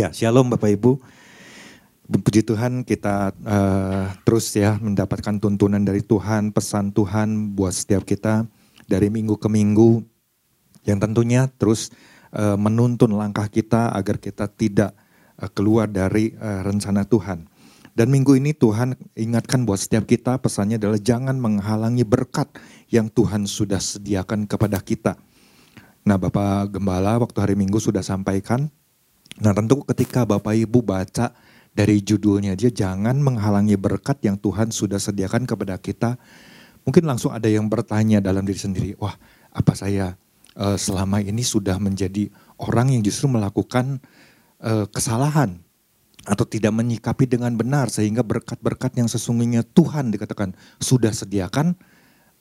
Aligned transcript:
Ya, 0.00 0.08
shalom 0.16 0.48
Bapak 0.48 0.72
Ibu. 0.80 0.96
Puji 2.08 2.40
Tuhan 2.40 2.88
kita 2.88 3.36
uh, 3.44 4.08
terus 4.24 4.48
ya 4.56 4.80
mendapatkan 4.80 5.36
tuntunan 5.36 5.84
dari 5.84 6.00
Tuhan, 6.00 6.56
pesan 6.56 6.96
Tuhan 6.96 7.52
buat 7.52 7.76
setiap 7.76 8.08
kita 8.08 8.48
dari 8.88 9.12
minggu 9.12 9.36
ke 9.36 9.52
minggu 9.52 10.00
yang 10.88 10.96
tentunya 11.04 11.52
terus 11.52 11.92
uh, 12.32 12.56
menuntun 12.56 13.12
langkah 13.12 13.44
kita 13.52 13.92
agar 13.92 14.16
kita 14.16 14.48
tidak 14.48 14.96
uh, 15.36 15.52
keluar 15.52 15.84
dari 15.84 16.32
uh, 16.32 16.64
rencana 16.64 17.04
Tuhan. 17.04 17.44
Dan 17.92 18.08
minggu 18.08 18.40
ini 18.40 18.56
Tuhan 18.56 18.96
ingatkan 19.20 19.68
buat 19.68 19.84
setiap 19.84 20.08
kita 20.08 20.40
pesannya 20.40 20.80
adalah 20.80 20.96
jangan 20.96 21.36
menghalangi 21.36 22.08
berkat 22.08 22.48
yang 22.88 23.12
Tuhan 23.12 23.44
sudah 23.44 23.84
sediakan 23.84 24.48
kepada 24.48 24.80
kita. 24.80 25.20
Nah 26.08 26.16
Bapak 26.16 26.72
Gembala 26.72 27.20
waktu 27.20 27.36
hari 27.36 27.52
Minggu 27.52 27.76
sudah 27.76 28.00
sampaikan. 28.00 28.72
Nah 29.38 29.54
tentu 29.54 29.86
ketika 29.86 30.26
Bapak 30.26 30.58
Ibu 30.58 30.82
baca 30.82 31.30
dari 31.70 32.02
judulnya 32.02 32.58
dia 32.58 32.74
jangan 32.74 33.22
menghalangi 33.22 33.78
berkat 33.78 34.18
yang 34.26 34.34
Tuhan 34.34 34.74
sudah 34.74 34.98
sediakan 34.98 35.46
kepada 35.46 35.78
kita. 35.78 36.18
Mungkin 36.82 37.06
langsung 37.06 37.30
ada 37.30 37.46
yang 37.46 37.70
bertanya 37.70 38.18
dalam 38.18 38.42
diri 38.42 38.58
sendiri, 38.58 38.90
wah 38.98 39.14
apa 39.54 39.72
saya 39.76 40.16
uh, 40.56 40.74
selama 40.80 41.22
ini 41.22 41.44
sudah 41.44 41.76
menjadi 41.76 42.32
orang 42.58 42.96
yang 42.96 43.02
justru 43.04 43.30
melakukan 43.30 44.00
uh, 44.64 44.88
kesalahan 44.90 45.60
atau 46.28 46.44
tidak 46.44 46.72
menyikapi 46.76 47.24
dengan 47.24 47.56
benar 47.56 47.88
sehingga 47.88 48.20
berkat-berkat 48.20 48.92
yang 49.00 49.08
sesungguhnya 49.08 49.64
Tuhan 49.64 50.12
dikatakan 50.12 50.52
sudah 50.76 51.12
sediakan 51.16 51.76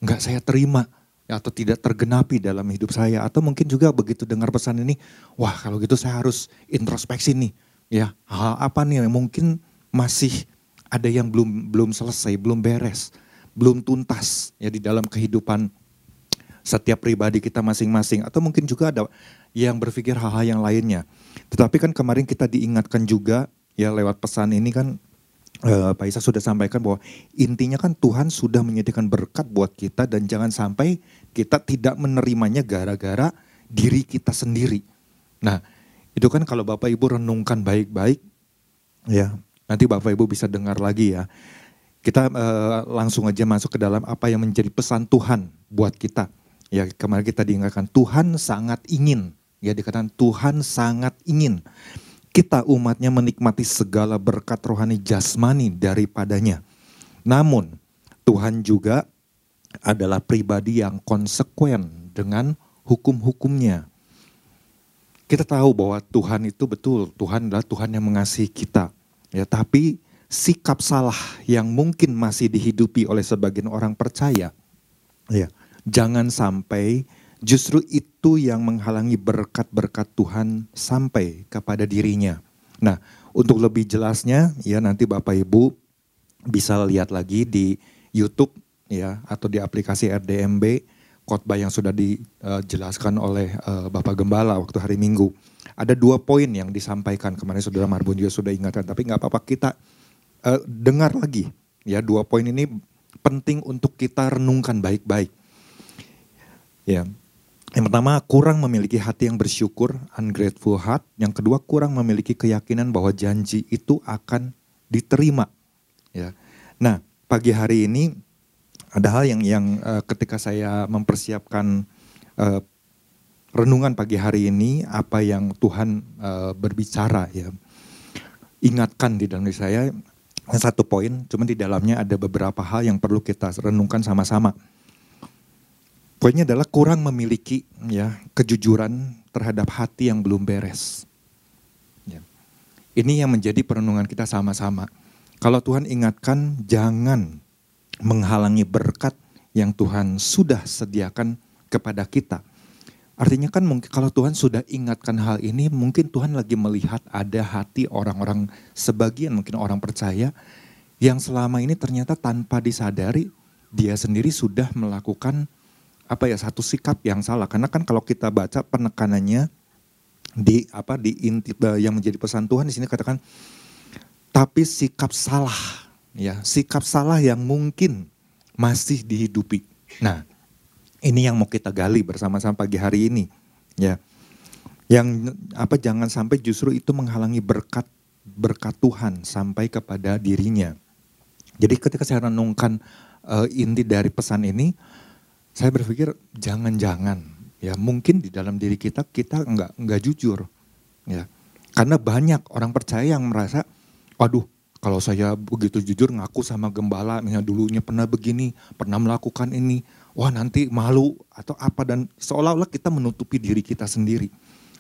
nggak 0.04 0.20
saya 0.20 0.40
terima 0.44 0.88
atau 1.30 1.54
tidak 1.54 1.80
tergenapi 1.80 2.42
dalam 2.42 2.66
hidup 2.74 2.90
saya. 2.90 3.22
Atau 3.22 3.46
mungkin 3.46 3.70
juga 3.70 3.94
begitu 3.94 4.26
dengar 4.26 4.50
pesan 4.50 4.82
ini 4.82 4.98
wah 5.38 5.54
kalau 5.54 5.78
gitu 5.78 5.94
saya 5.94 6.20
harus 6.20 6.50
introspeksi 6.66 7.38
nih. 7.38 7.54
Ya 7.90 8.18
hal 8.26 8.58
apa 8.58 8.82
nih 8.86 9.06
yang 9.06 9.14
mungkin 9.14 9.62
masih 9.94 10.50
ada 10.90 11.10
yang 11.10 11.30
belum 11.30 11.70
belum 11.70 11.90
selesai 11.94 12.38
belum 12.38 12.62
beres 12.66 13.14
belum 13.54 13.82
tuntas 13.82 14.54
ya 14.62 14.70
di 14.70 14.78
dalam 14.82 15.06
kehidupan 15.06 15.70
setiap 16.66 17.02
pribadi 17.02 17.42
kita 17.42 17.62
masing-masing. 17.66 18.26
Atau 18.26 18.42
mungkin 18.42 18.66
juga 18.70 18.94
ada 18.94 19.06
yang 19.54 19.78
berpikir 19.82 20.14
hal-hal 20.14 20.58
yang 20.58 20.62
lainnya. 20.62 21.06
Tetapi 21.50 21.82
kan 21.82 21.92
kemarin 21.94 22.26
kita 22.26 22.46
diingatkan 22.46 23.06
juga 23.10 23.50
ya 23.74 23.90
lewat 23.90 24.22
pesan 24.22 24.54
ini 24.54 24.70
kan 24.70 25.02
uh, 25.66 25.92
Pak 25.96 26.08
Isa 26.08 26.22
sudah 26.22 26.44
sampaikan 26.44 26.84
bahwa 26.84 27.00
intinya 27.36 27.80
kan 27.80 27.96
Tuhan 27.96 28.32
sudah 28.32 28.64
menyediakan 28.64 29.08
berkat 29.08 29.48
buat 29.50 29.74
kita 29.74 30.08
dan 30.08 30.28
jangan 30.30 30.52
sampai 30.52 31.00
kita 31.32 31.62
tidak 31.62 31.96
menerimanya 31.96 32.66
gara-gara 32.66 33.32
diri 33.70 34.02
kita 34.02 34.34
sendiri. 34.34 34.82
Nah, 35.40 35.62
itu 36.18 36.28
kan 36.28 36.44
kalau 36.44 36.66
Bapak 36.66 36.90
Ibu 36.90 37.16
renungkan 37.22 37.62
baik-baik 37.62 38.20
ya, 39.08 39.38
nanti 39.70 39.86
Bapak 39.86 40.12
Ibu 40.12 40.28
bisa 40.28 40.50
dengar 40.50 40.82
lagi 40.82 41.16
ya. 41.16 41.30
Kita 42.00 42.32
uh, 42.32 42.88
langsung 42.88 43.28
aja 43.28 43.44
masuk 43.44 43.76
ke 43.76 43.80
dalam 43.80 44.02
apa 44.08 44.32
yang 44.32 44.40
menjadi 44.40 44.72
pesan 44.72 45.04
Tuhan 45.06 45.52
buat 45.68 45.94
kita. 45.96 46.32
Ya, 46.72 46.86
kemarin 46.86 47.26
kita 47.26 47.44
diingatkan 47.44 47.90
Tuhan 47.90 48.38
sangat 48.38 48.80
ingin, 48.88 49.34
ya 49.60 49.74
dikatakan 49.74 50.08
Tuhan 50.14 50.62
sangat 50.62 51.18
ingin 51.26 51.66
kita 52.30 52.62
umatnya 52.70 53.10
menikmati 53.10 53.66
segala 53.66 54.16
berkat 54.22 54.62
rohani 54.62 55.02
jasmani 55.02 55.74
daripadanya. 55.74 56.62
Namun 57.26 57.76
Tuhan 58.24 58.62
juga 58.62 59.10
adalah 59.86 60.20
pribadi 60.20 60.82
yang 60.82 60.98
konsekuen 61.04 62.12
dengan 62.14 62.58
hukum-hukumnya. 62.84 63.86
Kita 65.30 65.46
tahu 65.46 65.70
bahwa 65.78 66.02
Tuhan 66.02 66.50
itu 66.50 66.66
betul, 66.66 67.14
Tuhan 67.14 67.54
adalah 67.54 67.62
Tuhan 67.62 67.94
yang 67.94 68.02
mengasihi 68.02 68.50
kita. 68.50 68.90
Ya, 69.30 69.46
tapi 69.46 70.02
sikap 70.26 70.82
salah 70.82 71.18
yang 71.46 71.70
mungkin 71.70 72.18
masih 72.18 72.50
dihidupi 72.50 73.06
oleh 73.06 73.22
sebagian 73.22 73.70
orang 73.70 73.94
percaya, 73.94 74.50
ya, 75.30 75.48
jangan 75.86 76.34
sampai 76.34 77.06
Justru 77.40 77.80
itu 77.88 78.36
yang 78.36 78.60
menghalangi 78.68 79.16
berkat-berkat 79.16 80.12
Tuhan 80.12 80.68
sampai 80.76 81.48
kepada 81.48 81.88
dirinya. 81.88 82.44
Nah, 82.84 83.00
untuk 83.32 83.64
lebih 83.64 83.88
jelasnya 83.88 84.52
ya 84.68 84.84
nanti 84.84 85.08
Bapak 85.08 85.48
Ibu 85.48 85.72
bisa 86.44 86.84
lihat 86.84 87.16
lagi 87.16 87.48
di 87.48 87.80
YouTube 88.12 88.52
ya 88.90 89.22
atau 89.30 89.46
di 89.46 89.62
aplikasi 89.62 90.10
RDMB 90.10 90.84
khotbah 91.30 91.62
yang 91.62 91.70
sudah 91.70 91.94
dijelaskan 91.94 93.22
oleh 93.22 93.54
uh, 93.62 93.86
Bapak 93.94 94.18
Gembala 94.18 94.58
waktu 94.58 94.82
hari 94.82 94.98
Minggu. 94.98 95.30
Ada 95.78 95.94
dua 95.94 96.18
poin 96.18 96.50
yang 96.50 96.74
disampaikan 96.74 97.38
kemarin 97.38 97.62
Saudara 97.62 97.86
Marbun 97.86 98.18
juga 98.18 98.34
sudah 98.34 98.50
ingatkan, 98.50 98.84
tapi 98.84 99.06
nggak 99.06 99.22
apa-apa 99.22 99.40
kita 99.46 99.70
uh, 100.44 100.60
dengar 100.66 101.14
lagi 101.14 101.54
ya 101.86 102.02
dua 102.02 102.26
poin 102.26 102.44
ini 102.44 102.66
penting 103.22 103.62
untuk 103.64 103.94
kita 103.94 104.34
renungkan 104.34 104.82
baik-baik. 104.82 105.30
Ya, 106.90 107.06
yang 107.78 107.86
pertama, 107.86 108.18
kurang 108.26 108.66
memiliki 108.66 108.98
hati 108.98 109.30
yang 109.30 109.38
bersyukur, 109.38 109.94
ungrateful 110.18 110.82
heart. 110.82 111.06
Yang 111.22 111.38
kedua, 111.42 111.62
kurang 111.62 111.94
memiliki 111.94 112.34
keyakinan 112.34 112.90
bahwa 112.90 113.14
janji 113.14 113.62
itu 113.70 114.02
akan 114.10 114.58
diterima. 114.90 115.46
Ya. 116.10 116.34
Nah, 116.82 117.06
pagi 117.30 117.54
hari 117.54 117.86
ini 117.86 118.18
ada 118.90 119.08
hal 119.14 119.24
yang 119.30 119.42
yang 119.46 119.66
uh, 119.86 120.02
ketika 120.02 120.42
saya 120.42 120.90
mempersiapkan 120.90 121.86
uh, 122.38 122.62
renungan 123.54 123.94
pagi 123.94 124.18
hari 124.18 124.50
ini 124.50 124.86
apa 124.86 125.22
yang 125.22 125.54
Tuhan 125.58 126.06
uh, 126.22 126.52
berbicara 126.58 127.30
ya. 127.34 127.54
Ingatkan 128.60 129.16
di 129.16 129.26
dalam 129.30 129.48
diri 129.48 129.56
saya 129.56 129.88
satu 130.50 130.82
poin, 130.84 131.24
cuma 131.30 131.46
di 131.46 131.54
dalamnya 131.54 132.02
ada 132.02 132.18
beberapa 132.18 132.60
hal 132.66 132.84
yang 132.84 132.98
perlu 132.98 133.22
kita 133.22 133.54
renungkan 133.62 134.02
sama-sama. 134.02 134.52
Poinnya 136.20 136.44
adalah 136.44 136.68
kurang 136.68 137.06
memiliki 137.06 137.64
ya 137.88 138.20
kejujuran 138.36 139.16
terhadap 139.32 139.72
hati 139.72 140.12
yang 140.12 140.20
belum 140.20 140.44
beres. 140.44 141.08
Ya. 142.04 142.20
Ini 142.98 143.24
yang 143.24 143.32
menjadi 143.32 143.64
perenungan 143.64 144.04
kita 144.04 144.28
sama-sama. 144.28 144.92
Kalau 145.40 145.64
Tuhan 145.64 145.88
ingatkan 145.88 146.60
jangan 146.68 147.40
menghalangi 148.00 148.64
berkat 148.64 149.16
yang 149.52 149.76
Tuhan 149.76 150.20
sudah 150.20 150.64
sediakan 150.64 151.36
kepada 151.68 152.04
kita. 152.08 152.42
Artinya 153.20 153.52
kan 153.52 153.68
mungkin 153.68 153.92
kalau 153.92 154.08
Tuhan 154.08 154.32
sudah 154.32 154.64
ingatkan 154.72 155.20
hal 155.20 155.44
ini, 155.44 155.68
mungkin 155.68 156.08
Tuhan 156.08 156.32
lagi 156.32 156.56
melihat 156.56 157.04
ada 157.12 157.44
hati 157.44 157.84
orang-orang 157.92 158.48
sebagian 158.72 159.36
mungkin 159.36 159.60
orang 159.60 159.84
percaya 159.84 160.32
yang 161.04 161.20
selama 161.20 161.60
ini 161.60 161.76
ternyata 161.76 162.16
tanpa 162.16 162.60
disadari 162.60 163.32
dia 163.72 163.96
sendiri 163.96 164.32
sudah 164.32 164.72
melakukan 164.76 165.48
apa 166.10 166.26
ya 166.28 166.36
satu 166.36 166.60
sikap 166.60 167.00
yang 167.06 167.24
salah 167.24 167.46
karena 167.46 167.70
kan 167.72 167.86
kalau 167.88 168.04
kita 168.04 168.28
baca 168.34 168.66
penekanannya 168.66 169.48
di 170.36 170.66
apa 170.74 170.98
di 170.98 171.16
inti 171.26 171.54
eh, 171.54 171.80
yang 171.82 171.96
menjadi 171.96 172.18
pesan 172.20 172.50
Tuhan 172.50 172.68
di 172.68 172.74
sini 172.76 172.90
katakan 172.90 173.22
tapi 174.34 174.66
sikap 174.66 175.14
salah 175.16 175.89
ya 176.16 176.42
sikap 176.42 176.82
salah 176.86 177.22
yang 177.22 177.42
mungkin 177.42 178.10
masih 178.60 179.06
dihidupi. 179.06 179.64
Nah, 180.04 180.26
ini 181.00 181.26
yang 181.26 181.40
mau 181.40 181.48
kita 181.48 181.72
gali 181.72 182.04
bersama-sama 182.04 182.56
pagi 182.56 182.78
hari 182.80 183.08
ini 183.08 183.24
ya. 183.80 183.98
Yang 184.90 185.38
apa 185.54 185.78
jangan 185.78 186.10
sampai 186.10 186.42
justru 186.42 186.74
itu 186.74 186.90
menghalangi 186.98 187.40
berkat 187.46 187.86
berkat 188.26 188.74
Tuhan 188.82 189.22
sampai 189.22 189.70
kepada 189.70 190.18
dirinya. 190.18 190.74
Jadi 191.62 191.76
ketika 191.78 192.02
saya 192.02 192.26
renungkan 192.26 192.82
uh, 193.28 193.46
inti 193.54 193.86
dari 193.86 194.10
pesan 194.10 194.50
ini, 194.50 194.74
saya 195.54 195.70
berpikir 195.70 196.16
jangan-jangan 196.34 197.40
ya 197.60 197.76
mungkin 197.76 198.24
di 198.24 198.32
dalam 198.32 198.56
diri 198.56 198.80
kita 198.80 199.04
kita 199.04 199.44
nggak 199.44 199.76
nggak 199.76 200.00
jujur 200.00 200.48
ya 201.04 201.28
karena 201.76 202.00
banyak 202.00 202.42
orang 202.56 202.72
percaya 202.72 203.20
yang 203.20 203.28
merasa 203.28 203.68
waduh 204.16 204.48
kalau 204.80 205.04
saya 205.04 205.36
begitu 205.36 205.84
jujur 205.84 206.08
ngaku 206.16 206.40
sama 206.40 206.72
gembala 206.72 207.20
misalnya 207.20 207.44
dulunya 207.44 207.84
pernah 207.84 208.08
begini 208.08 208.56
pernah 208.80 208.96
melakukan 208.96 209.52
ini 209.52 209.84
wah 210.16 210.32
nanti 210.32 210.72
malu 210.72 211.20
atau 211.32 211.56
apa 211.60 211.84
dan 211.84 212.08
seolah-olah 212.16 212.68
kita 212.68 212.92
menutupi 212.92 213.40
diri 213.40 213.64
kita 213.64 213.88
sendiri. 213.88 214.32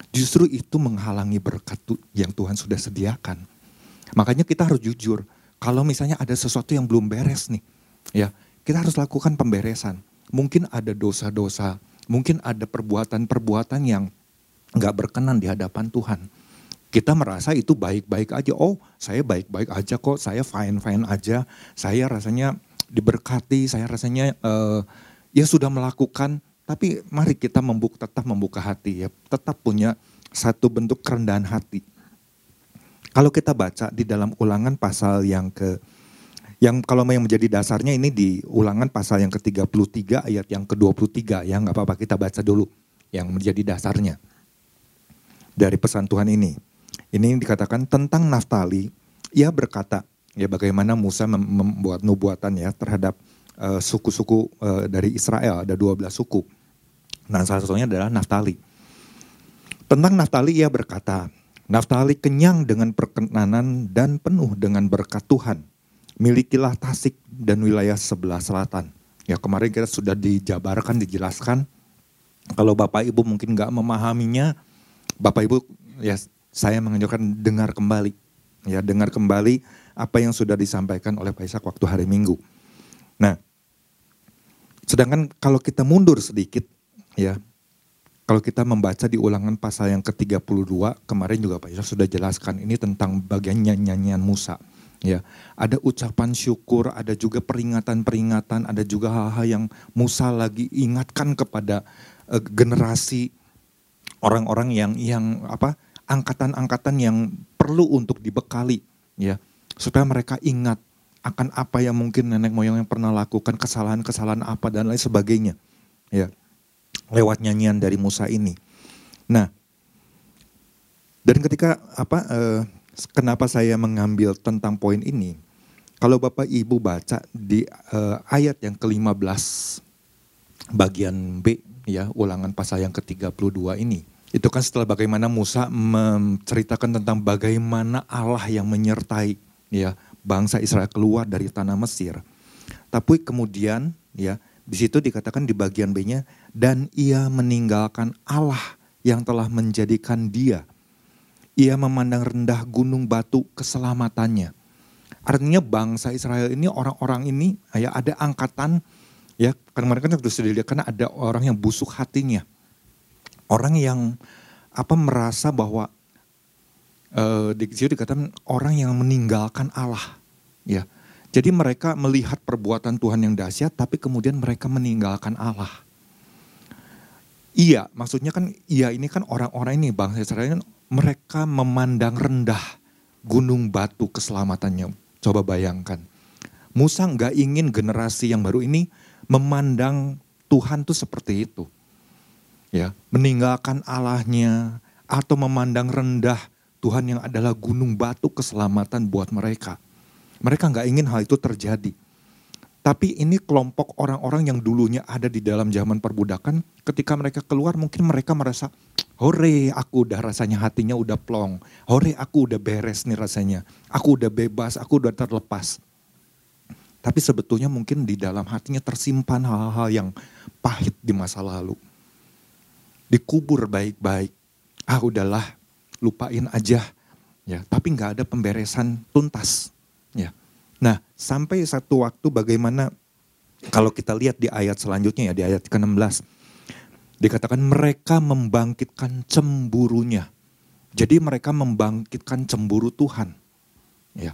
Justru 0.09 0.47
itu 0.49 0.79
menghalangi 0.81 1.37
berkat 1.37 1.77
yang 2.17 2.33
Tuhan 2.33 2.57
sudah 2.57 2.79
sediakan. 2.79 3.45
Makanya 4.17 4.41
kita 4.47 4.65
harus 4.65 4.81
jujur 4.81 5.21
kalau 5.61 5.83
misalnya 5.85 6.17
ada 6.17 6.33
sesuatu 6.33 6.73
yang 6.73 6.87
belum 6.87 7.11
beres 7.11 7.51
nih 7.51 7.61
ya 8.15 8.33
kita 8.63 8.85
harus 8.85 8.95
lakukan 8.97 9.33
pemberesan. 9.33 10.01
Mungkin 10.29 10.69
ada 10.69 10.93
dosa-dosa, 10.93 11.81
mungkin 12.05 12.37
ada 12.45 12.69
perbuatan-perbuatan 12.69 13.81
yang 13.81 14.13
nggak 14.77 14.93
berkenan 14.93 15.41
di 15.41 15.49
hadapan 15.49 15.89
Tuhan. 15.89 16.29
Kita 16.89 17.13
merasa 17.13 17.53
itu 17.53 17.77
baik-baik 17.77 18.33
aja. 18.33 18.53
Oh, 18.57 18.81
saya 18.97 19.21
baik-baik 19.21 19.69
aja 19.69 19.95
kok. 20.01 20.17
Saya 20.17 20.41
fine-fine 20.41 21.05
aja. 21.05 21.45
Saya 21.77 22.09
rasanya 22.09 22.57
diberkati. 22.89 23.69
Saya 23.69 23.85
rasanya 23.85 24.33
uh, 24.41 24.81
ya 25.29 25.45
sudah 25.45 25.69
melakukan. 25.69 26.41
Tapi 26.65 27.05
mari 27.13 27.37
kita 27.37 27.61
membuka, 27.61 28.09
tetap 28.09 28.25
membuka 28.25 28.57
hati 28.57 29.05
ya. 29.05 29.09
Tetap 29.29 29.61
punya 29.61 29.93
satu 30.33 30.69
bentuk 30.69 31.05
kerendahan 31.05 31.45
hati. 31.45 31.85
Kalau 33.13 33.29
kita 33.33 33.53
baca 33.53 33.89
di 33.89 34.05
dalam 34.05 34.33
ulangan 34.37 34.77
pasal 34.77 35.25
yang 35.25 35.49
ke 35.49 35.81
yang 36.59 36.83
kalau 36.83 37.07
yang 37.07 37.23
menjadi 37.23 37.47
dasarnya 37.47 37.95
ini 37.95 38.11
di 38.11 38.43
ulangan 38.45 38.91
pasal 38.91 39.23
yang 39.23 39.31
ke-33 39.31 40.27
ayat 40.27 40.45
yang 40.51 40.67
ke-23 40.67 41.47
ya 41.47 41.55
nggak 41.55 41.71
apa-apa 41.71 41.95
kita 41.95 42.19
baca 42.19 42.43
dulu 42.43 42.67
yang 43.15 43.31
menjadi 43.31 43.73
dasarnya 43.73 44.19
dari 45.55 45.75
pesan 45.79 46.05
Tuhan 46.05 46.29
ini. 46.29 46.68
Ini 47.09 47.37
dikatakan 47.41 47.89
tentang 47.89 48.29
Naftali, 48.29 48.89
ia 49.33 49.49
berkata, 49.49 50.05
ya 50.37 50.45
bagaimana 50.45 50.93
Musa 50.93 51.25
membuat 51.25 52.05
nubuatan 52.05 52.53
ya 52.57 52.69
terhadap 52.69 53.17
eh, 53.57 53.81
suku-suku 53.81 54.53
uh, 54.61 54.65
uh, 54.65 54.83
dari 54.85 55.17
Israel, 55.17 55.65
ada 55.65 55.73
12 55.73 56.05
suku. 56.13 56.45
Nah 57.29 57.41
salah 57.45 57.65
satunya 57.65 57.89
adalah 57.89 58.13
Naftali. 58.13 58.61
Tentang 59.89 60.13
Naftali 60.13 60.53
ia 60.53 60.69
berkata, 60.69 61.33
Naftali 61.65 62.13
kenyang 62.13 62.65
dengan 62.65 62.93
perkenanan 62.93 63.89
dan 63.89 64.21
penuh 64.21 64.53
dengan 64.53 64.85
berkat 64.85 65.25
Tuhan 65.25 65.65
milikilah 66.19 66.75
Tasik 66.75 67.15
dan 67.25 67.63
wilayah 67.63 67.95
sebelah 67.95 68.43
selatan. 68.43 68.91
Ya 69.25 69.39
kemarin 69.39 69.71
kita 69.71 69.87
sudah 69.87 70.13
dijabarkan, 70.13 70.99
dijelaskan. 70.99 71.63
Kalau 72.53 72.75
Bapak 72.75 73.07
Ibu 73.07 73.23
mungkin 73.23 73.55
nggak 73.55 73.71
memahaminya, 73.71 74.53
Bapak 75.15 75.47
Ibu 75.47 75.57
ya 76.03 76.19
saya 76.49 76.81
menganjurkan 76.81 77.39
dengar 77.39 77.71
kembali. 77.73 78.13
Ya 78.67 78.83
dengar 78.83 79.07
kembali 79.07 79.63
apa 79.95 80.17
yang 80.19 80.35
sudah 80.35 80.59
disampaikan 80.59 81.15
oleh 81.15 81.31
Pak 81.31 81.47
Ishak 81.47 81.63
waktu 81.63 81.85
hari 81.87 82.05
Minggu. 82.05 82.35
Nah, 83.15 83.39
sedangkan 84.83 85.31
kalau 85.39 85.63
kita 85.63 85.87
mundur 85.87 86.19
sedikit, 86.19 86.67
ya 87.15 87.39
kalau 88.27 88.43
kita 88.43 88.67
membaca 88.67 89.07
di 89.07 89.15
ulangan 89.15 89.55
pasal 89.55 89.95
yang 89.95 90.03
ke-32, 90.03 90.75
kemarin 91.07 91.39
juga 91.39 91.63
Pak 91.63 91.71
Ishak 91.71 91.87
sudah 91.87 92.07
jelaskan 92.07 92.59
ini 92.59 92.75
tentang 92.75 93.23
bagian 93.23 93.63
nyanyian 93.63 94.19
Musa 94.19 94.59
ya 94.99 95.23
ada 95.55 95.79
ucapan 95.79 96.35
syukur 96.35 96.91
ada 96.91 97.15
juga 97.15 97.39
peringatan-peringatan 97.39 98.67
ada 98.67 98.83
juga 98.83 99.11
hal-hal 99.11 99.45
yang 99.47 99.63
Musa 99.95 100.27
lagi 100.31 100.67
ingatkan 100.75 101.39
kepada 101.39 101.87
uh, 102.27 102.43
generasi 102.43 103.31
orang-orang 104.19 104.75
yang 104.75 104.91
yang 104.99 105.47
apa 105.47 105.79
angkatan-angkatan 106.09 106.95
yang 106.97 107.17
perlu 107.55 107.85
untuk 107.93 108.17
dibekali 108.19 108.81
ya 109.15 109.37
supaya 109.77 110.03
mereka 110.03 110.41
ingat 110.41 110.81
akan 111.21 111.53
apa 111.53 111.83
yang 111.85 111.93
mungkin 111.93 112.33
nenek 112.33 112.49
moyang 112.51 112.81
yang 112.81 112.89
pernah 112.89 113.13
lakukan 113.13 113.55
kesalahan-kesalahan 113.55 114.41
apa 114.41 114.67
dan 114.73 114.89
lain 114.89 114.99
sebagainya 114.99 115.53
ya 116.09 116.33
lewat 117.13 117.39
nyanyian 117.39 117.77
dari 117.77 117.95
Musa 117.95 118.25
ini 118.25 118.57
nah 119.29 119.53
dan 121.29 121.37
ketika 121.45 121.77
apa 121.93 122.25
uh, 122.25 122.61
kenapa 123.13 123.47
saya 123.47 123.77
mengambil 123.77 124.35
tentang 124.35 124.75
poin 124.75 124.99
ini? 125.03 125.39
Kalau 125.99 126.15
Bapak 126.15 126.47
Ibu 126.47 126.79
baca 126.79 127.19
di 127.35 127.67
uh, 127.91 128.23
ayat 128.31 128.63
yang 128.63 128.73
ke-15 128.79 129.43
bagian 130.71 131.43
B 131.43 131.59
ya, 131.83 132.07
ulangan 132.15 132.55
pasal 132.55 132.87
yang 132.87 132.95
ke-32 132.95 133.59
ini. 133.83 134.07
Itu 134.29 134.47
kan 134.53 134.61
setelah 134.61 134.85
bagaimana 134.85 135.25
Musa 135.25 135.67
menceritakan 135.73 137.01
tentang 137.01 137.17
bagaimana 137.21 138.05
Allah 138.05 138.45
yang 138.45 138.69
menyertai 138.69 139.37
ya 139.73 139.97
bangsa 140.21 140.61
Israel 140.61 140.89
keluar 140.89 141.25
dari 141.25 141.49
tanah 141.49 141.73
Mesir. 141.73 142.21
Tapi 142.93 143.21
kemudian 143.25 143.93
ya 144.13 144.37
di 144.69 144.77
situ 144.77 145.01
dikatakan 145.01 145.49
di 145.49 145.53
bagian 145.57 145.89
B-nya 145.93 146.29
dan 146.53 146.93
ia 146.93 147.25
meninggalkan 147.25 148.13
Allah 148.25 148.77
yang 149.01 149.25
telah 149.25 149.49
menjadikan 149.49 150.29
dia 150.29 150.69
ia 151.59 151.75
memandang 151.75 152.23
rendah 152.23 152.63
gunung 152.63 153.03
batu 153.03 153.43
keselamatannya. 153.51 154.55
Artinya 155.27 155.59
bangsa 155.59 156.15
Israel 156.15 156.47
ini 156.47 156.71
orang-orang 156.71 157.27
ini 157.27 157.59
ya 157.75 157.91
ada 157.91 158.15
angkatan 158.15 158.79
ya 159.35 159.51
kemarin 159.75 160.07
kan 160.07 160.15
sudah 160.15 160.63
karena 160.63 160.87
ada 160.87 161.11
orang 161.11 161.51
yang 161.51 161.57
busuk 161.59 161.91
hatinya. 161.99 162.47
Orang 163.49 163.73
yang 163.75 164.15
apa 164.69 164.93
merasa 164.93 165.49
bahwa 165.49 165.89
uh, 167.13 167.51
situ 167.73 167.97
dikatakan 167.97 168.29
orang 168.45 168.77
yang 168.77 168.93
meninggalkan 168.95 169.73
Allah 169.73 170.17
ya. 170.65 170.85
Jadi 171.29 171.53
mereka 171.53 171.93
melihat 171.93 172.41
perbuatan 172.41 172.97
Tuhan 172.97 173.21
yang 173.21 173.33
dahsyat 173.37 173.73
tapi 173.77 174.01
kemudian 174.01 174.41
mereka 174.41 174.65
meninggalkan 174.65 175.37
Allah. 175.37 175.69
Iya, 177.53 177.89
maksudnya 177.93 178.33
kan 178.33 178.49
iya 178.65 178.89
ini 178.89 179.05
kan 179.09 179.25
orang-orang 179.29 179.77
ini 179.77 179.89
bangsa 179.93 180.25
Israel 180.25 180.61
mereka 180.89 181.45
memandang 181.45 182.17
rendah 182.17 182.61
gunung 183.21 183.69
batu 183.69 184.09
keselamatannya. 184.09 184.89
Coba 185.21 185.45
bayangkan. 185.45 186.01
Musa 186.73 187.05
nggak 187.05 187.33
ingin 187.37 187.69
generasi 187.69 188.33
yang 188.33 188.41
baru 188.41 188.65
ini 188.65 188.89
memandang 189.29 190.17
Tuhan 190.49 190.81
tuh 190.81 190.97
seperti 190.97 191.45
itu. 191.45 191.69
Ya, 192.69 192.93
meninggalkan 193.09 193.81
Allahnya 193.89 194.77
atau 195.09 195.33
memandang 195.33 195.89
rendah 195.89 196.37
Tuhan 196.79 197.11
yang 197.11 197.19
adalah 197.19 197.51
gunung 197.51 197.97
batu 197.97 198.31
keselamatan 198.31 199.09
buat 199.09 199.33
mereka. 199.33 199.81
Mereka 200.39 200.71
nggak 200.71 200.87
ingin 200.87 201.09
hal 201.11 201.27
itu 201.27 201.35
terjadi. 201.35 201.91
Tapi 202.79 203.19
ini 203.19 203.35
kelompok 203.43 203.99
orang-orang 203.99 204.47
yang 204.47 204.59
dulunya 204.63 205.03
ada 205.03 205.27
di 205.27 205.43
dalam 205.43 205.67
zaman 205.67 205.99
perbudakan, 205.99 206.63
ketika 206.87 207.11
mereka 207.19 207.43
keluar 207.43 207.75
mungkin 207.75 208.07
mereka 208.07 208.31
merasa, 208.31 208.71
hore 209.19 209.67
aku 209.75 210.07
udah 210.07 210.23
rasanya 210.23 210.63
hatinya 210.63 210.95
udah 210.95 211.19
plong, 211.19 211.59
hore 211.91 212.15
aku 212.15 212.47
udah 212.47 212.55
beres 212.55 213.03
nih 213.03 213.19
rasanya, 213.19 213.67
aku 213.91 214.15
udah 214.15 214.31
bebas, 214.31 214.79
aku 214.79 215.03
udah 215.03 215.11
terlepas. 215.11 215.83
Tapi 217.03 217.19
sebetulnya 217.19 217.67
mungkin 217.67 218.07
di 218.07 218.15
dalam 218.15 218.47
hatinya 218.47 218.79
tersimpan 218.79 219.43
hal-hal 219.43 219.87
yang 219.91 220.07
pahit 220.63 220.95
di 221.03 221.11
masa 221.11 221.43
lalu. 221.43 221.75
Dikubur 223.09 223.65
baik-baik, 223.65 224.31
ah 224.85 225.01
udahlah 225.01 225.43
lupain 225.99 226.45
aja. 226.53 226.85
ya. 227.43 227.59
Tapi 227.65 227.87
nggak 227.97 228.19
ada 228.19 228.23
pemberesan 228.23 229.01
tuntas. 229.09 229.73
Ya. 230.13 230.31
Nah, 230.79 231.01
sampai 231.17 231.65
satu 231.65 232.05
waktu 232.05 232.29
bagaimana 232.29 232.93
kalau 233.67 233.91
kita 233.91 234.15
lihat 234.15 234.39
di 234.39 234.47
ayat 234.47 234.79
selanjutnya 234.79 235.31
ya, 235.31 235.33
di 235.35 235.43
ayat 235.43 235.67
ke-16. 235.67 236.23
Dikatakan 237.19 237.59
mereka 237.59 238.23
membangkitkan 238.23 239.27
cemburunya. 239.27 240.31
Jadi 240.95 241.19
mereka 241.19 241.51
membangkitkan 241.51 242.47
cemburu 242.47 242.89
Tuhan. 242.95 243.35
Ya. 244.15 244.33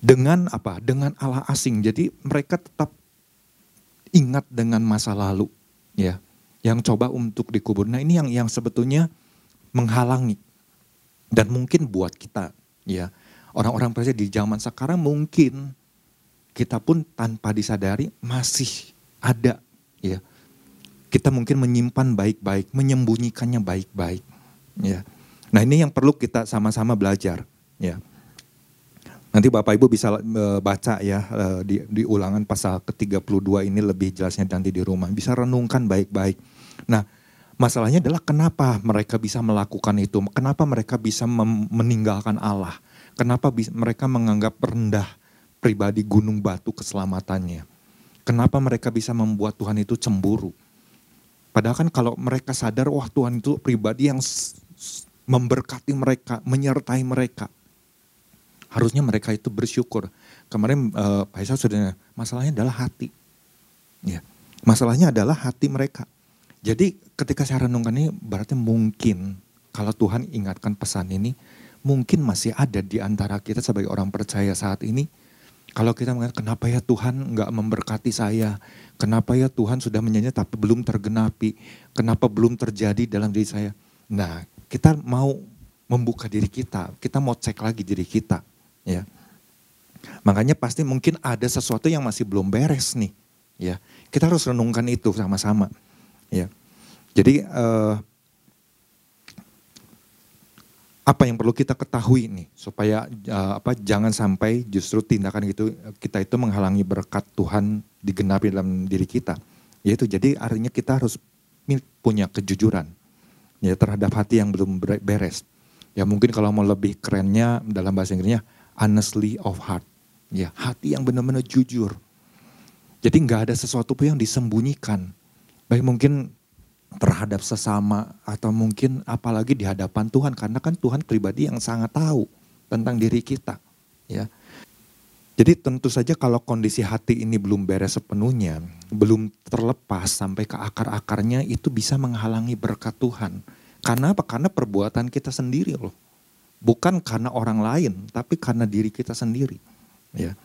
Dengan 0.00 0.48
apa? 0.48 0.80
Dengan 0.80 1.12
Allah 1.20 1.44
asing. 1.44 1.84
Jadi 1.84 2.08
mereka 2.24 2.56
tetap 2.56 2.96
ingat 4.16 4.48
dengan 4.48 4.80
masa 4.80 5.12
lalu. 5.12 5.52
Ya. 5.92 6.16
Yang 6.60 6.92
coba 6.92 7.08
untuk 7.08 7.48
dikubur. 7.48 7.88
Nah 7.88 8.00
ini 8.04 8.20
yang 8.20 8.28
yang 8.28 8.48
sebetulnya 8.50 9.08
menghalangi. 9.72 10.36
Dan 11.30 11.48
mungkin 11.48 11.88
buat 11.88 12.12
kita. 12.12 12.52
Ya 12.84 13.12
orang-orang 13.54 13.90
percaya 13.94 14.14
di 14.14 14.30
zaman 14.30 14.58
sekarang 14.58 14.98
mungkin 14.98 15.74
kita 16.54 16.82
pun 16.82 17.06
tanpa 17.14 17.54
disadari 17.54 18.10
masih 18.22 18.92
ada 19.22 19.62
ya. 20.02 20.18
Kita 21.10 21.34
mungkin 21.34 21.58
menyimpan 21.58 22.14
baik-baik, 22.14 22.70
menyembunyikannya 22.70 23.58
baik-baik 23.58 24.22
ya. 24.78 25.02
Nah, 25.50 25.60
ini 25.66 25.82
yang 25.82 25.90
perlu 25.90 26.14
kita 26.14 26.46
sama-sama 26.46 26.94
belajar 26.94 27.42
ya. 27.82 27.98
Nanti 29.30 29.46
Bapak 29.46 29.78
Ibu 29.78 29.86
bisa 29.86 30.10
uh, 30.10 30.58
baca 30.58 30.98
ya 30.98 31.22
uh, 31.30 31.60
di, 31.62 31.78
di 31.86 32.02
ulangan 32.02 32.42
pasal 32.42 32.82
ke-32 32.82 33.70
ini 33.70 33.78
lebih 33.78 34.10
jelasnya 34.10 34.42
nanti 34.50 34.74
di 34.74 34.82
rumah. 34.82 35.06
Bisa 35.14 35.38
renungkan 35.38 35.86
baik-baik. 35.86 36.34
Nah, 36.90 37.06
masalahnya 37.54 38.02
adalah 38.02 38.18
kenapa 38.18 38.82
mereka 38.82 39.22
bisa 39.22 39.38
melakukan 39.38 39.94
itu? 40.02 40.18
Kenapa 40.34 40.66
mereka 40.66 40.98
bisa 40.98 41.30
meninggalkan 41.70 42.42
Allah? 42.42 42.74
Kenapa 43.14 43.54
mereka 43.54 44.10
menganggap 44.10 44.58
rendah 44.58 45.06
pribadi 45.62 46.02
gunung 46.02 46.42
batu 46.42 46.74
keselamatannya? 46.74 47.62
Kenapa 48.26 48.58
mereka 48.58 48.90
bisa 48.90 49.14
membuat 49.14 49.54
Tuhan 49.54 49.78
itu 49.78 49.94
cemburu? 49.94 50.50
Padahal 51.54 51.86
kan 51.86 51.88
kalau 51.90 52.18
mereka 52.18 52.50
sadar, 52.50 52.90
wah 52.90 53.06
Tuhan 53.10 53.38
itu 53.38 53.58
pribadi 53.62 54.10
yang 54.10 54.18
memberkati 55.26 55.94
mereka, 55.94 56.42
menyertai 56.42 57.02
mereka. 57.06 57.50
Harusnya 58.70 59.02
mereka 59.02 59.34
itu 59.34 59.50
bersyukur. 59.50 60.06
Kemarin 60.46 60.94
uh, 60.94 61.26
Pak 61.26 61.42
Isa 61.42 61.58
sudah, 61.58 61.98
masalahnya 62.14 62.54
adalah 62.54 62.86
hati. 62.86 63.10
Ya, 64.06 64.22
masalahnya 64.62 65.10
adalah 65.10 65.34
hati 65.34 65.66
mereka. 65.66 66.06
Jadi 66.62 66.94
ketika 67.18 67.42
saya 67.42 67.66
renungkan 67.66 67.92
ini 67.98 68.08
berarti 68.14 68.54
mungkin 68.54 69.36
kalau 69.74 69.90
Tuhan 69.90 70.30
ingatkan 70.30 70.78
pesan 70.78 71.10
ini, 71.10 71.34
mungkin 71.80 72.20
masih 72.22 72.52
ada 72.54 72.78
di 72.84 73.00
antara 73.00 73.40
kita 73.40 73.64
sebagai 73.64 73.90
orang 73.90 74.08
percaya 74.12 74.52
saat 74.54 74.86
ini. 74.86 75.08
Kalau 75.70 75.94
kita 75.94 76.10
mengatakan, 76.10 76.42
kenapa 76.42 76.66
ya 76.66 76.82
Tuhan 76.82 77.14
nggak 77.30 77.50
memberkati 77.54 78.10
saya? 78.10 78.58
Kenapa 78.98 79.38
ya 79.38 79.46
Tuhan 79.46 79.78
sudah 79.78 80.02
menyanyi 80.02 80.34
tapi 80.34 80.58
belum 80.58 80.82
tergenapi? 80.82 81.54
Kenapa 81.94 82.26
belum 82.26 82.58
terjadi 82.58 83.06
dalam 83.06 83.30
diri 83.30 83.46
saya? 83.46 83.70
Nah, 84.10 84.42
kita 84.66 84.98
mau 84.98 85.38
membuka 85.86 86.26
diri 86.26 86.50
kita. 86.50 86.90
Kita 86.98 87.22
mau 87.22 87.38
cek 87.38 87.62
lagi 87.62 87.86
diri 87.86 88.02
kita, 88.02 88.42
ya. 88.90 89.02
Makanya 90.26 90.58
pasti 90.58 90.82
mungkin 90.82 91.16
ada 91.22 91.46
sesuatu 91.46 91.86
yang 91.86 92.02
masih 92.02 92.26
belum 92.26 92.50
beres 92.50 92.98
nih, 92.98 93.14
ya. 93.56 93.76
Kita 94.10 94.26
harus 94.26 94.48
renungkan 94.50 94.84
itu 94.90 95.14
sama-sama, 95.14 95.70
ya. 96.32 96.50
Jadi 97.14 97.46
uh, 97.46 98.02
apa 101.10 101.26
yang 101.26 101.34
perlu 101.34 101.50
kita 101.50 101.74
ketahui 101.74 102.30
nih 102.30 102.46
supaya 102.54 103.10
uh, 103.26 103.58
apa 103.58 103.74
jangan 103.74 104.14
sampai 104.14 104.62
justru 104.68 105.02
tindakan 105.02 105.50
itu 105.50 105.74
kita 105.98 106.22
itu 106.22 106.38
menghalangi 106.38 106.86
berkat 106.86 107.26
Tuhan 107.34 107.82
digenapi 107.98 108.54
dalam 108.54 108.86
diri 108.86 109.08
kita. 109.08 109.34
Yaitu 109.82 110.04
jadi 110.06 110.36
artinya 110.36 110.70
kita 110.70 111.00
harus 111.00 111.16
punya 112.04 112.28
kejujuran 112.28 112.88
ya 113.60 113.74
terhadap 113.76 114.12
hati 114.14 114.38
yang 114.38 114.52
belum 114.52 114.80
beres. 114.80 115.42
Ya 115.98 116.06
mungkin 116.06 116.30
kalau 116.30 116.54
mau 116.54 116.62
lebih 116.62 116.96
kerennya 117.02 117.58
dalam 117.66 117.90
bahasa 117.90 118.14
Inggrisnya 118.14 118.46
honestly 118.76 119.40
of 119.42 119.58
heart. 119.62 119.86
Ya 120.30 120.54
hati 120.54 120.94
yang 120.94 121.02
benar-benar 121.02 121.42
jujur. 121.42 121.98
Jadi 123.00 123.16
nggak 123.24 123.50
ada 123.50 123.54
sesuatu 123.56 123.96
pun 123.96 124.14
yang 124.14 124.20
disembunyikan. 124.20 125.10
Baik 125.66 125.82
mungkin 125.82 126.34
terhadap 126.98 127.40
sesama 127.40 128.18
atau 128.26 128.50
mungkin 128.50 129.06
apalagi 129.06 129.54
di 129.54 129.62
hadapan 129.62 130.10
Tuhan 130.10 130.34
karena 130.34 130.58
kan 130.58 130.74
Tuhan 130.74 131.06
pribadi 131.06 131.46
yang 131.46 131.62
sangat 131.62 131.94
tahu 131.94 132.26
tentang 132.66 132.98
diri 132.98 133.22
kita 133.22 133.62
ya. 134.10 134.26
Jadi 135.38 135.56
tentu 135.56 135.88
saja 135.88 136.12
kalau 136.12 136.36
kondisi 136.36 136.84
hati 136.84 137.24
ini 137.24 137.40
belum 137.40 137.64
beres 137.64 137.96
sepenuhnya, 137.96 138.60
belum 138.92 139.32
terlepas 139.48 140.12
sampai 140.12 140.44
ke 140.44 140.52
akar-akarnya 140.52 141.40
itu 141.48 141.72
bisa 141.72 141.96
menghalangi 141.96 142.52
berkat 142.60 142.92
Tuhan. 143.00 143.40
Karena 143.80 144.12
apa? 144.12 144.20
Karena 144.20 144.52
perbuatan 144.52 145.08
kita 145.08 145.32
sendiri 145.32 145.80
loh. 145.80 145.96
Bukan 146.60 147.00
karena 147.00 147.32
orang 147.32 147.64
lain, 147.64 147.92
tapi 148.12 148.36
karena 148.36 148.68
diri 148.68 148.92
kita 148.92 149.16
sendiri. 149.16 149.56
Ya. 150.12 150.36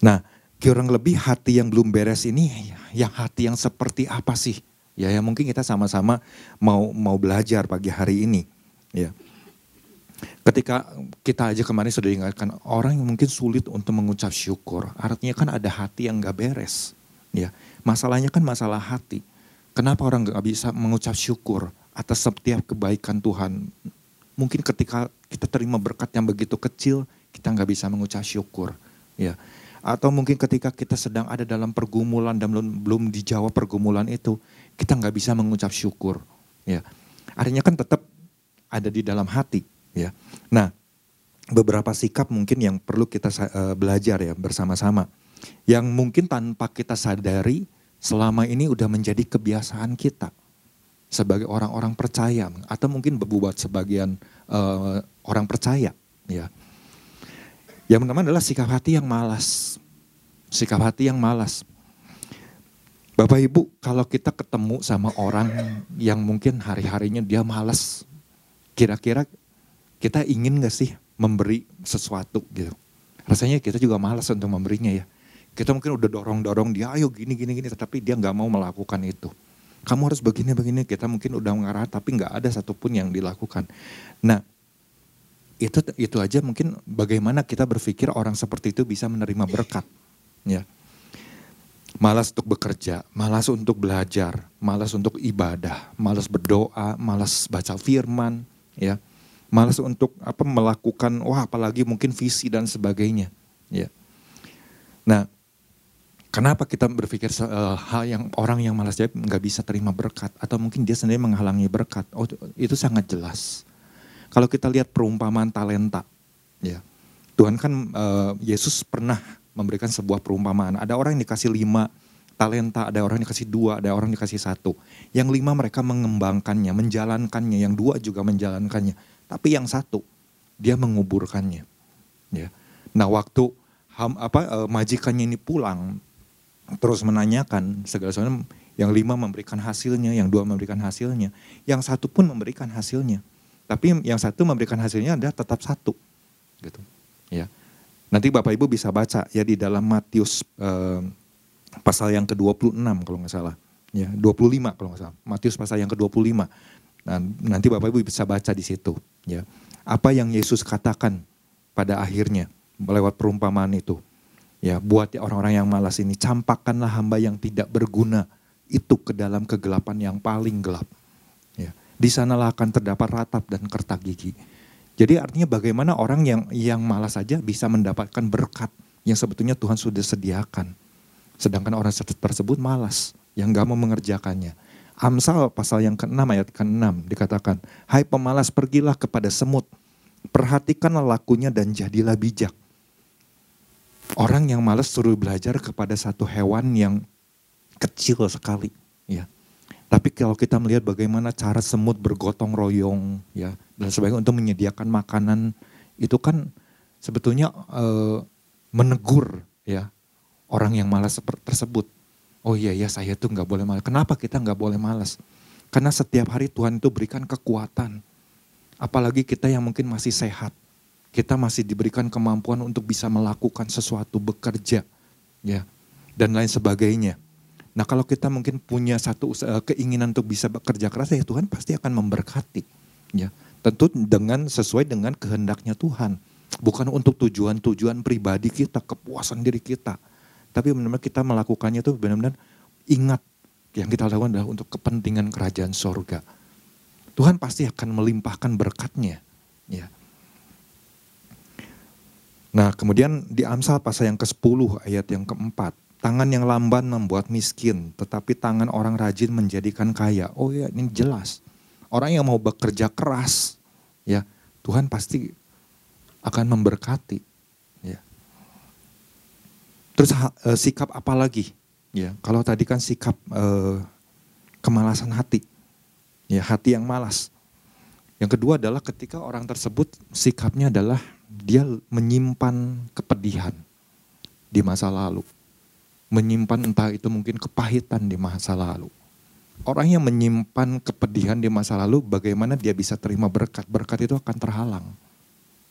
Nah, 0.00 0.24
kurang 0.56 0.88
lebih 0.88 1.20
hati 1.20 1.60
yang 1.60 1.68
belum 1.68 1.92
beres 1.92 2.24
ini 2.24 2.72
yang 2.96 3.12
hati 3.12 3.52
yang 3.52 3.56
seperti 3.58 4.08
apa 4.08 4.32
sih? 4.32 4.64
Ya, 4.94 5.10
ya 5.10 5.20
mungkin 5.20 5.44
kita 5.44 5.60
sama-sama 5.66 6.22
mau 6.56 6.94
mau 6.94 7.18
belajar 7.20 7.66
pagi 7.66 7.90
hari 7.90 8.24
ini. 8.24 8.46
Ya. 8.94 9.10
Ketika 10.46 10.86
kita 11.26 11.52
aja 11.52 11.62
kemarin 11.66 11.90
sudah 11.92 12.08
diingatkan 12.08 12.54
orang 12.64 12.96
yang 12.96 13.04
mungkin 13.04 13.28
sulit 13.28 13.66
untuk 13.66 13.92
mengucap 13.92 14.30
syukur, 14.30 14.88
artinya 14.96 15.34
kan 15.34 15.48
ada 15.50 15.68
hati 15.68 16.06
yang 16.08 16.22
gak 16.22 16.36
beres. 16.38 16.94
Ya, 17.34 17.50
masalahnya 17.82 18.30
kan 18.30 18.40
masalah 18.46 18.78
hati. 18.78 19.20
Kenapa 19.74 20.06
orang 20.06 20.30
gak 20.30 20.38
bisa 20.46 20.70
mengucap 20.70 21.18
syukur 21.18 21.74
atas 21.90 22.22
setiap 22.22 22.62
kebaikan 22.62 23.18
Tuhan? 23.18 23.74
Mungkin 24.34 24.66
ketika 24.66 25.06
kita 25.30 25.46
terima 25.46 25.78
berkat 25.78 26.10
yang 26.14 26.26
begitu 26.26 26.58
kecil, 26.58 27.06
kita 27.30 27.54
nggak 27.54 27.70
bisa 27.70 27.86
mengucap 27.86 28.26
syukur. 28.26 28.74
Ya, 29.14 29.38
atau 29.78 30.10
mungkin 30.10 30.34
ketika 30.34 30.74
kita 30.74 30.98
sedang 30.98 31.30
ada 31.30 31.46
dalam 31.46 31.70
pergumulan 31.70 32.34
dan 32.34 32.50
belum, 32.50 32.82
belum 32.82 33.02
dijawab 33.14 33.54
pergumulan 33.54 34.10
itu, 34.10 34.42
kita 34.74 34.98
nggak 34.98 35.14
bisa 35.14 35.38
mengucap 35.38 35.70
syukur. 35.70 36.22
Ya, 36.66 36.82
artinya 37.38 37.62
kan 37.62 37.78
tetap 37.78 38.02
ada 38.66 38.90
di 38.90 39.06
dalam 39.06 39.26
hati. 39.30 39.62
Ya, 39.94 40.10
nah 40.50 40.74
beberapa 41.46 41.94
sikap 41.94 42.32
mungkin 42.34 42.58
yang 42.58 42.76
perlu 42.82 43.06
kita 43.06 43.30
uh, 43.30 43.78
belajar 43.78 44.18
ya 44.18 44.34
bersama-sama, 44.34 45.06
yang 45.62 45.86
mungkin 45.94 46.26
tanpa 46.26 46.66
kita 46.74 46.98
sadari 46.98 47.70
selama 48.02 48.50
ini 48.50 48.66
udah 48.66 48.90
menjadi 48.90 49.22
kebiasaan 49.22 49.94
kita 49.94 50.34
sebagai 51.14 51.46
orang-orang 51.46 51.94
percaya 51.94 52.50
atau 52.66 52.90
mungkin 52.90 53.22
buat 53.22 53.54
sebagian 53.54 54.18
uh, 54.50 54.98
orang 55.22 55.46
percaya. 55.46 55.94
Ya, 56.26 56.50
yang 57.86 58.02
pertama 58.02 58.26
adalah 58.26 58.42
sikap 58.42 58.66
hati 58.66 58.98
yang 58.98 59.06
malas. 59.06 59.78
Sikap 60.50 60.82
hati 60.82 61.06
yang 61.06 61.20
malas. 61.20 61.62
Bapak 63.14 63.38
Ibu, 63.38 63.70
kalau 63.78 64.02
kita 64.02 64.34
ketemu 64.34 64.82
sama 64.82 65.14
orang 65.14 65.46
yang 65.94 66.18
mungkin 66.18 66.58
hari-harinya 66.58 67.22
dia 67.22 67.46
malas, 67.46 68.02
kira-kira 68.74 69.22
kita 70.02 70.26
ingin 70.26 70.58
gak 70.58 70.74
sih 70.74 70.90
memberi 71.14 71.62
sesuatu 71.86 72.42
gitu. 72.50 72.74
Rasanya 73.22 73.62
kita 73.62 73.78
juga 73.78 74.02
malas 74.02 74.26
untuk 74.34 74.50
memberinya 74.50 74.90
ya. 74.90 75.06
Kita 75.54 75.70
mungkin 75.70 75.94
udah 75.94 76.10
dorong-dorong 76.10 76.74
dia, 76.74 76.90
ayo 76.98 77.06
gini, 77.14 77.38
gini, 77.38 77.54
gini, 77.54 77.70
tetapi 77.70 78.02
dia 78.02 78.18
gak 78.18 78.34
mau 78.34 78.50
melakukan 78.50 78.98
itu. 79.06 79.30
Kamu 79.84 80.08
harus 80.08 80.24
begini, 80.24 80.56
begini, 80.56 80.82
kita 80.88 81.04
mungkin 81.04 81.36
udah 81.36 81.52
mengarah, 81.52 81.84
tapi 81.84 82.16
gak 82.16 82.32
ada 82.32 82.48
satupun 82.48 82.96
yang 82.96 83.12
dilakukan. 83.12 83.68
Nah, 84.24 84.40
itu 85.62 85.78
itu 85.94 86.16
aja 86.18 86.42
mungkin 86.42 86.74
bagaimana 86.82 87.46
kita 87.46 87.62
berpikir 87.62 88.10
orang 88.10 88.34
seperti 88.34 88.74
itu 88.74 88.82
bisa 88.82 89.06
menerima 89.06 89.46
berkat 89.46 89.86
ya. 90.42 90.66
Malas 91.94 92.34
untuk 92.34 92.58
bekerja 92.58 93.06
malas 93.14 93.46
untuk 93.46 93.78
belajar 93.78 94.50
malas 94.58 94.90
untuk 94.98 95.14
ibadah 95.22 95.94
malas 95.94 96.26
berdoa 96.26 96.98
malas 96.98 97.46
baca 97.46 97.78
firman 97.78 98.42
ya. 98.74 98.98
Malas 99.54 99.78
untuk 99.78 100.10
apa 100.18 100.42
melakukan 100.42 101.22
wah 101.22 101.46
apalagi 101.46 101.86
mungkin 101.86 102.10
visi 102.10 102.50
dan 102.50 102.66
sebagainya 102.66 103.30
ya. 103.70 103.86
Nah 105.06 105.30
kenapa 106.34 106.66
kita 106.66 106.90
berpikir 106.90 107.30
uh, 107.46 107.78
hal 107.78 108.02
yang 108.10 108.22
orang 108.34 108.58
yang 108.58 108.74
malas 108.74 108.98
jadi 108.98 109.14
nggak 109.14 109.42
bisa 109.42 109.62
terima 109.62 109.94
berkat 109.94 110.34
atau 110.42 110.58
mungkin 110.58 110.82
dia 110.82 110.98
sendiri 110.98 111.22
menghalangi 111.22 111.70
berkat 111.70 112.10
oh 112.10 112.26
itu 112.58 112.74
sangat 112.74 113.06
jelas 113.06 113.62
kalau 114.34 114.50
kita 114.50 114.66
lihat 114.66 114.90
perumpamaan 114.90 115.46
talenta, 115.54 116.02
ya 116.58 116.82
Tuhan 117.38 117.54
kan 117.54 117.70
uh, 117.94 118.34
Yesus 118.42 118.82
pernah 118.82 119.22
memberikan 119.54 119.86
sebuah 119.86 120.18
perumpamaan. 120.18 120.74
Ada 120.74 120.98
orang 120.98 121.14
yang 121.14 121.22
dikasih 121.22 121.54
lima 121.54 121.86
talenta, 122.34 122.90
ada 122.90 122.98
orang 123.06 123.22
yang 123.22 123.30
dikasih 123.30 123.46
dua, 123.46 123.78
ada 123.78 123.94
orang 123.94 124.10
yang 124.10 124.18
dikasih 124.18 124.42
satu. 124.42 124.74
Yang 125.14 125.38
lima 125.38 125.54
mereka 125.54 125.86
mengembangkannya, 125.86 126.74
menjalankannya, 126.74 127.62
yang 127.62 127.78
dua 127.78 128.02
juga 128.02 128.26
menjalankannya. 128.26 128.98
Tapi 129.30 129.54
yang 129.54 129.70
satu 129.70 130.02
dia 130.58 130.74
menguburkannya. 130.74 131.62
Ya. 132.34 132.50
Nah 132.90 133.06
waktu 133.06 133.54
ham, 133.94 134.18
apa 134.18 134.50
uh, 134.50 134.66
majikannya 134.66 135.30
ini 135.30 135.38
pulang 135.38 136.02
terus 136.80 137.04
menanyakan 137.04 137.84
segala 137.84 138.10
sesuatu 138.10 138.44
yang 138.74 138.90
lima 138.90 139.14
memberikan 139.14 139.60
hasilnya, 139.60 140.10
yang 140.16 140.26
dua 140.26 140.42
memberikan 140.42 140.78
hasilnya, 140.80 141.30
yang 141.68 141.80
satu 141.84 142.10
pun 142.10 142.26
memberikan 142.26 142.66
hasilnya. 142.66 143.22
Tapi 143.64 144.04
yang 144.04 144.20
satu 144.20 144.44
memberikan 144.44 144.76
hasilnya 144.76 145.16
adalah 145.16 145.32
tetap 145.32 145.60
satu. 145.62 145.96
Gitu. 146.60 146.80
Ya. 147.32 147.48
Nanti 148.12 148.28
Bapak 148.28 148.52
Ibu 148.52 148.68
bisa 148.68 148.92
baca 148.92 149.24
ya 149.32 149.42
di 149.42 149.56
dalam 149.56 149.82
Matius 149.82 150.44
eh, 150.60 151.00
pasal 151.82 152.14
yang 152.14 152.28
ke-26 152.28 152.76
kalau 153.02 153.18
nggak 153.24 153.32
salah. 153.32 153.54
Ya, 153.94 154.10
25 154.10 154.74
kalau 154.74 154.88
nggak 154.92 155.02
salah. 155.06 155.16
Matius 155.22 155.54
pasal 155.54 155.80
yang 155.80 155.90
ke-25. 155.90 156.44
Nah, 157.04 157.18
nanti 157.40 157.66
Bapak 157.70 157.88
Ibu 157.94 158.04
bisa 158.04 158.26
baca 158.26 158.50
di 158.50 158.64
situ, 158.64 158.96
ya. 159.28 159.44
Apa 159.84 160.16
yang 160.16 160.32
Yesus 160.32 160.64
katakan 160.64 161.20
pada 161.76 162.00
akhirnya 162.00 162.48
lewat 162.80 163.20
perumpamaan 163.20 163.70
itu. 163.76 164.00
Ya, 164.64 164.80
buat 164.80 165.12
orang-orang 165.20 165.60
yang 165.60 165.68
malas 165.68 166.00
ini, 166.00 166.16
campakkanlah 166.16 166.88
hamba 166.88 167.20
yang 167.20 167.36
tidak 167.36 167.68
berguna 167.68 168.24
itu 168.72 168.96
ke 168.96 169.12
dalam 169.12 169.44
kegelapan 169.44 170.00
yang 170.00 170.16
paling 170.16 170.64
gelap. 170.64 170.88
Ya. 171.52 171.76
Di 172.00 172.08
sanalah 172.08 172.48
akan 172.48 172.72
terdapat 172.72 173.12
ratap 173.12 173.44
dan 173.44 173.68
kertak 173.68 174.00
gigi. 174.00 174.32
Jadi 174.96 175.20
artinya 175.20 175.44
bagaimana 175.44 175.92
orang 176.00 176.24
yang 176.24 176.40
yang 176.48 176.80
malas 176.80 177.20
saja 177.20 177.44
bisa 177.44 177.68
mendapatkan 177.68 178.24
berkat 178.24 178.72
yang 179.04 179.20
sebetulnya 179.20 179.52
Tuhan 179.52 179.76
sudah 179.76 180.00
sediakan. 180.00 180.72
Sedangkan 181.36 181.76
orang 181.76 181.92
tersebut 181.92 182.56
malas, 182.56 183.12
yang 183.36 183.52
gak 183.52 183.68
mau 183.68 183.76
mengerjakannya. 183.76 184.56
Amsal 184.96 185.52
pasal 185.52 185.84
yang 185.84 185.98
ke-6 185.98 186.24
ayat 186.24 186.48
ke-6 186.48 187.04
dikatakan, 187.04 187.60
Hai 187.84 188.08
pemalas 188.08 188.48
pergilah 188.48 188.96
kepada 188.96 189.28
semut, 189.28 189.68
perhatikanlah 190.32 191.04
lakunya 191.04 191.52
dan 191.52 191.76
jadilah 191.76 192.16
bijak. 192.16 192.56
Orang 194.14 194.46
yang 194.46 194.62
malas 194.62 194.90
suruh 194.90 195.18
belajar 195.18 195.58
kepada 195.58 195.94
satu 195.98 196.22
hewan 196.22 196.74
yang 196.74 196.94
kecil 197.82 198.26
sekali. 198.30 198.70
ya 199.04 199.28
tapi 199.94 200.10
kalau 200.10 200.34
kita 200.34 200.58
melihat 200.58 200.82
bagaimana 200.82 201.30
cara 201.30 201.62
semut 201.62 201.94
bergotong 202.02 202.50
royong 202.50 203.22
ya 203.30 203.54
dan 203.78 203.94
sebagainya 203.94 204.26
untuk 204.26 204.34
menyediakan 204.34 204.90
makanan 204.90 205.54
itu 206.02 206.18
kan 206.18 206.50
sebetulnya 206.98 207.54
e, 207.70 207.84
menegur 208.74 209.46
ya 209.62 209.94
orang 210.50 210.74
yang 210.74 210.90
malas 210.90 211.22
tersebut. 211.46 211.86
Oh 212.42 212.58
iya 212.58 212.74
ya 212.74 212.90
saya 212.90 213.14
tuh 213.14 213.30
nggak 213.30 213.46
boleh 213.46 213.62
malas. 213.62 213.86
Kenapa 213.86 214.18
kita 214.18 214.42
nggak 214.42 214.58
boleh 214.58 214.82
malas? 214.82 215.14
Karena 215.70 215.94
setiap 215.94 216.26
hari 216.34 216.50
Tuhan 216.50 216.82
itu 216.82 216.90
berikan 216.90 217.22
kekuatan. 217.22 218.02
Apalagi 218.82 219.22
kita 219.22 219.46
yang 219.46 219.62
mungkin 219.62 219.86
masih 219.86 220.10
sehat. 220.10 220.50
Kita 221.14 221.38
masih 221.38 221.62
diberikan 221.62 222.10
kemampuan 222.10 222.58
untuk 222.66 222.90
bisa 222.90 223.06
melakukan 223.06 223.70
sesuatu, 223.70 224.18
bekerja, 224.18 224.82
ya, 225.46 225.60
dan 226.18 226.34
lain 226.34 226.50
sebagainya. 226.50 227.14
Nah 227.74 227.86
kalau 227.86 228.02
kita 228.02 228.26
mungkin 228.26 228.58
punya 228.58 228.98
satu 228.98 229.30
keinginan 229.62 230.10
untuk 230.10 230.30
bisa 230.30 230.46
bekerja 230.50 230.90
keras 230.90 231.14
ya 231.14 231.22
Tuhan 231.22 231.46
pasti 231.46 231.74
akan 231.74 231.90
memberkati. 232.02 232.62
Ya, 233.14 233.30
Tentu 233.62 233.88
dengan 233.94 234.50
sesuai 234.50 234.84
dengan 234.90 235.14
kehendaknya 235.16 235.72
Tuhan. 235.72 236.18
Bukan 236.62 236.86
untuk 236.92 237.18
tujuan-tujuan 237.18 238.04
pribadi 238.06 238.52
kita, 238.52 238.78
kepuasan 238.84 239.42
diri 239.42 239.58
kita. 239.58 239.98
Tapi 240.54 240.70
benar-benar 240.70 241.02
kita 241.02 241.26
melakukannya 241.26 241.82
itu 241.82 241.96
benar-benar 241.98 242.38
ingat 242.86 243.22
yang 243.74 243.90
kita 243.90 244.06
lakukan 244.06 244.36
adalah 244.36 244.46
untuk 244.46 244.70
kepentingan 244.70 245.34
kerajaan 245.34 245.74
sorga. 245.74 246.22
Tuhan 247.18 247.42
pasti 247.42 247.66
akan 247.66 247.90
melimpahkan 247.90 248.54
berkatnya. 248.54 249.18
Ya. 249.66 249.90
Nah 252.54 252.70
kemudian 252.70 253.26
di 253.26 253.42
Amsal 253.42 253.82
pasal 253.82 254.14
yang 254.14 254.18
ke-10 254.18 254.86
ayat 254.86 255.06
yang 255.10 255.26
keempat. 255.26 255.74
Tangan 255.98 256.28
yang 256.30 256.46
lamban 256.46 256.86
membuat 256.86 257.32
miskin, 257.32 257.90
tetapi 257.98 258.36
tangan 258.36 258.70
orang 258.70 258.94
rajin 258.94 259.32
menjadikan 259.32 259.90
kaya. 259.90 260.30
Oh 260.38 260.54
ya 260.54 260.70
ini 260.70 260.86
jelas. 260.92 261.42
Orang 261.90 262.14
yang 262.14 262.28
mau 262.28 262.38
bekerja 262.38 262.92
keras, 262.92 263.56
ya 264.04 264.22
Tuhan 264.62 264.86
pasti 264.86 265.32
akan 266.20 266.44
memberkati. 266.44 267.18
Ya. 267.82 268.04
Terus 269.96 270.12
uh, 270.12 270.56
sikap 270.60 270.92
apa 270.92 271.12
lagi? 271.16 271.56
Ya, 271.94 272.12
kalau 272.20 272.42
tadi 272.42 272.66
kan 272.66 272.82
sikap 272.82 273.14
uh, 273.30 273.78
kemalasan 274.60 275.14
hati, 275.14 275.46
ya 276.26 276.42
hati 276.42 276.74
yang 276.74 276.82
malas. 276.82 277.30
Yang 278.18 278.34
kedua 278.38 278.58
adalah 278.58 278.82
ketika 278.82 279.22
orang 279.22 279.46
tersebut 279.46 279.94
sikapnya 280.10 280.68
adalah 280.74 280.98
dia 281.42 281.66
menyimpan 281.90 282.86
kepedihan 282.94 283.54
di 284.54 284.62
masa 284.62 284.86
lalu, 284.86 285.26
menyimpan 286.14 286.70
entah 286.70 286.94
itu 286.94 287.10
mungkin 287.10 287.42
kepahitan 287.42 288.06
di 288.06 288.14
masa 288.14 288.54
lalu. 288.54 288.86
Orang 289.62 289.86
yang 289.86 290.02
menyimpan 290.02 290.82
kepedihan 290.82 291.38
di 291.38 291.46
masa 291.50 291.78
lalu, 291.78 292.02
bagaimana 292.02 292.58
dia 292.58 292.74
bisa 292.74 292.98
terima 292.98 293.30
berkat? 293.30 293.66
Berkat 293.66 294.06
itu 294.06 294.14
akan 294.18 294.36
terhalang. 294.38 294.86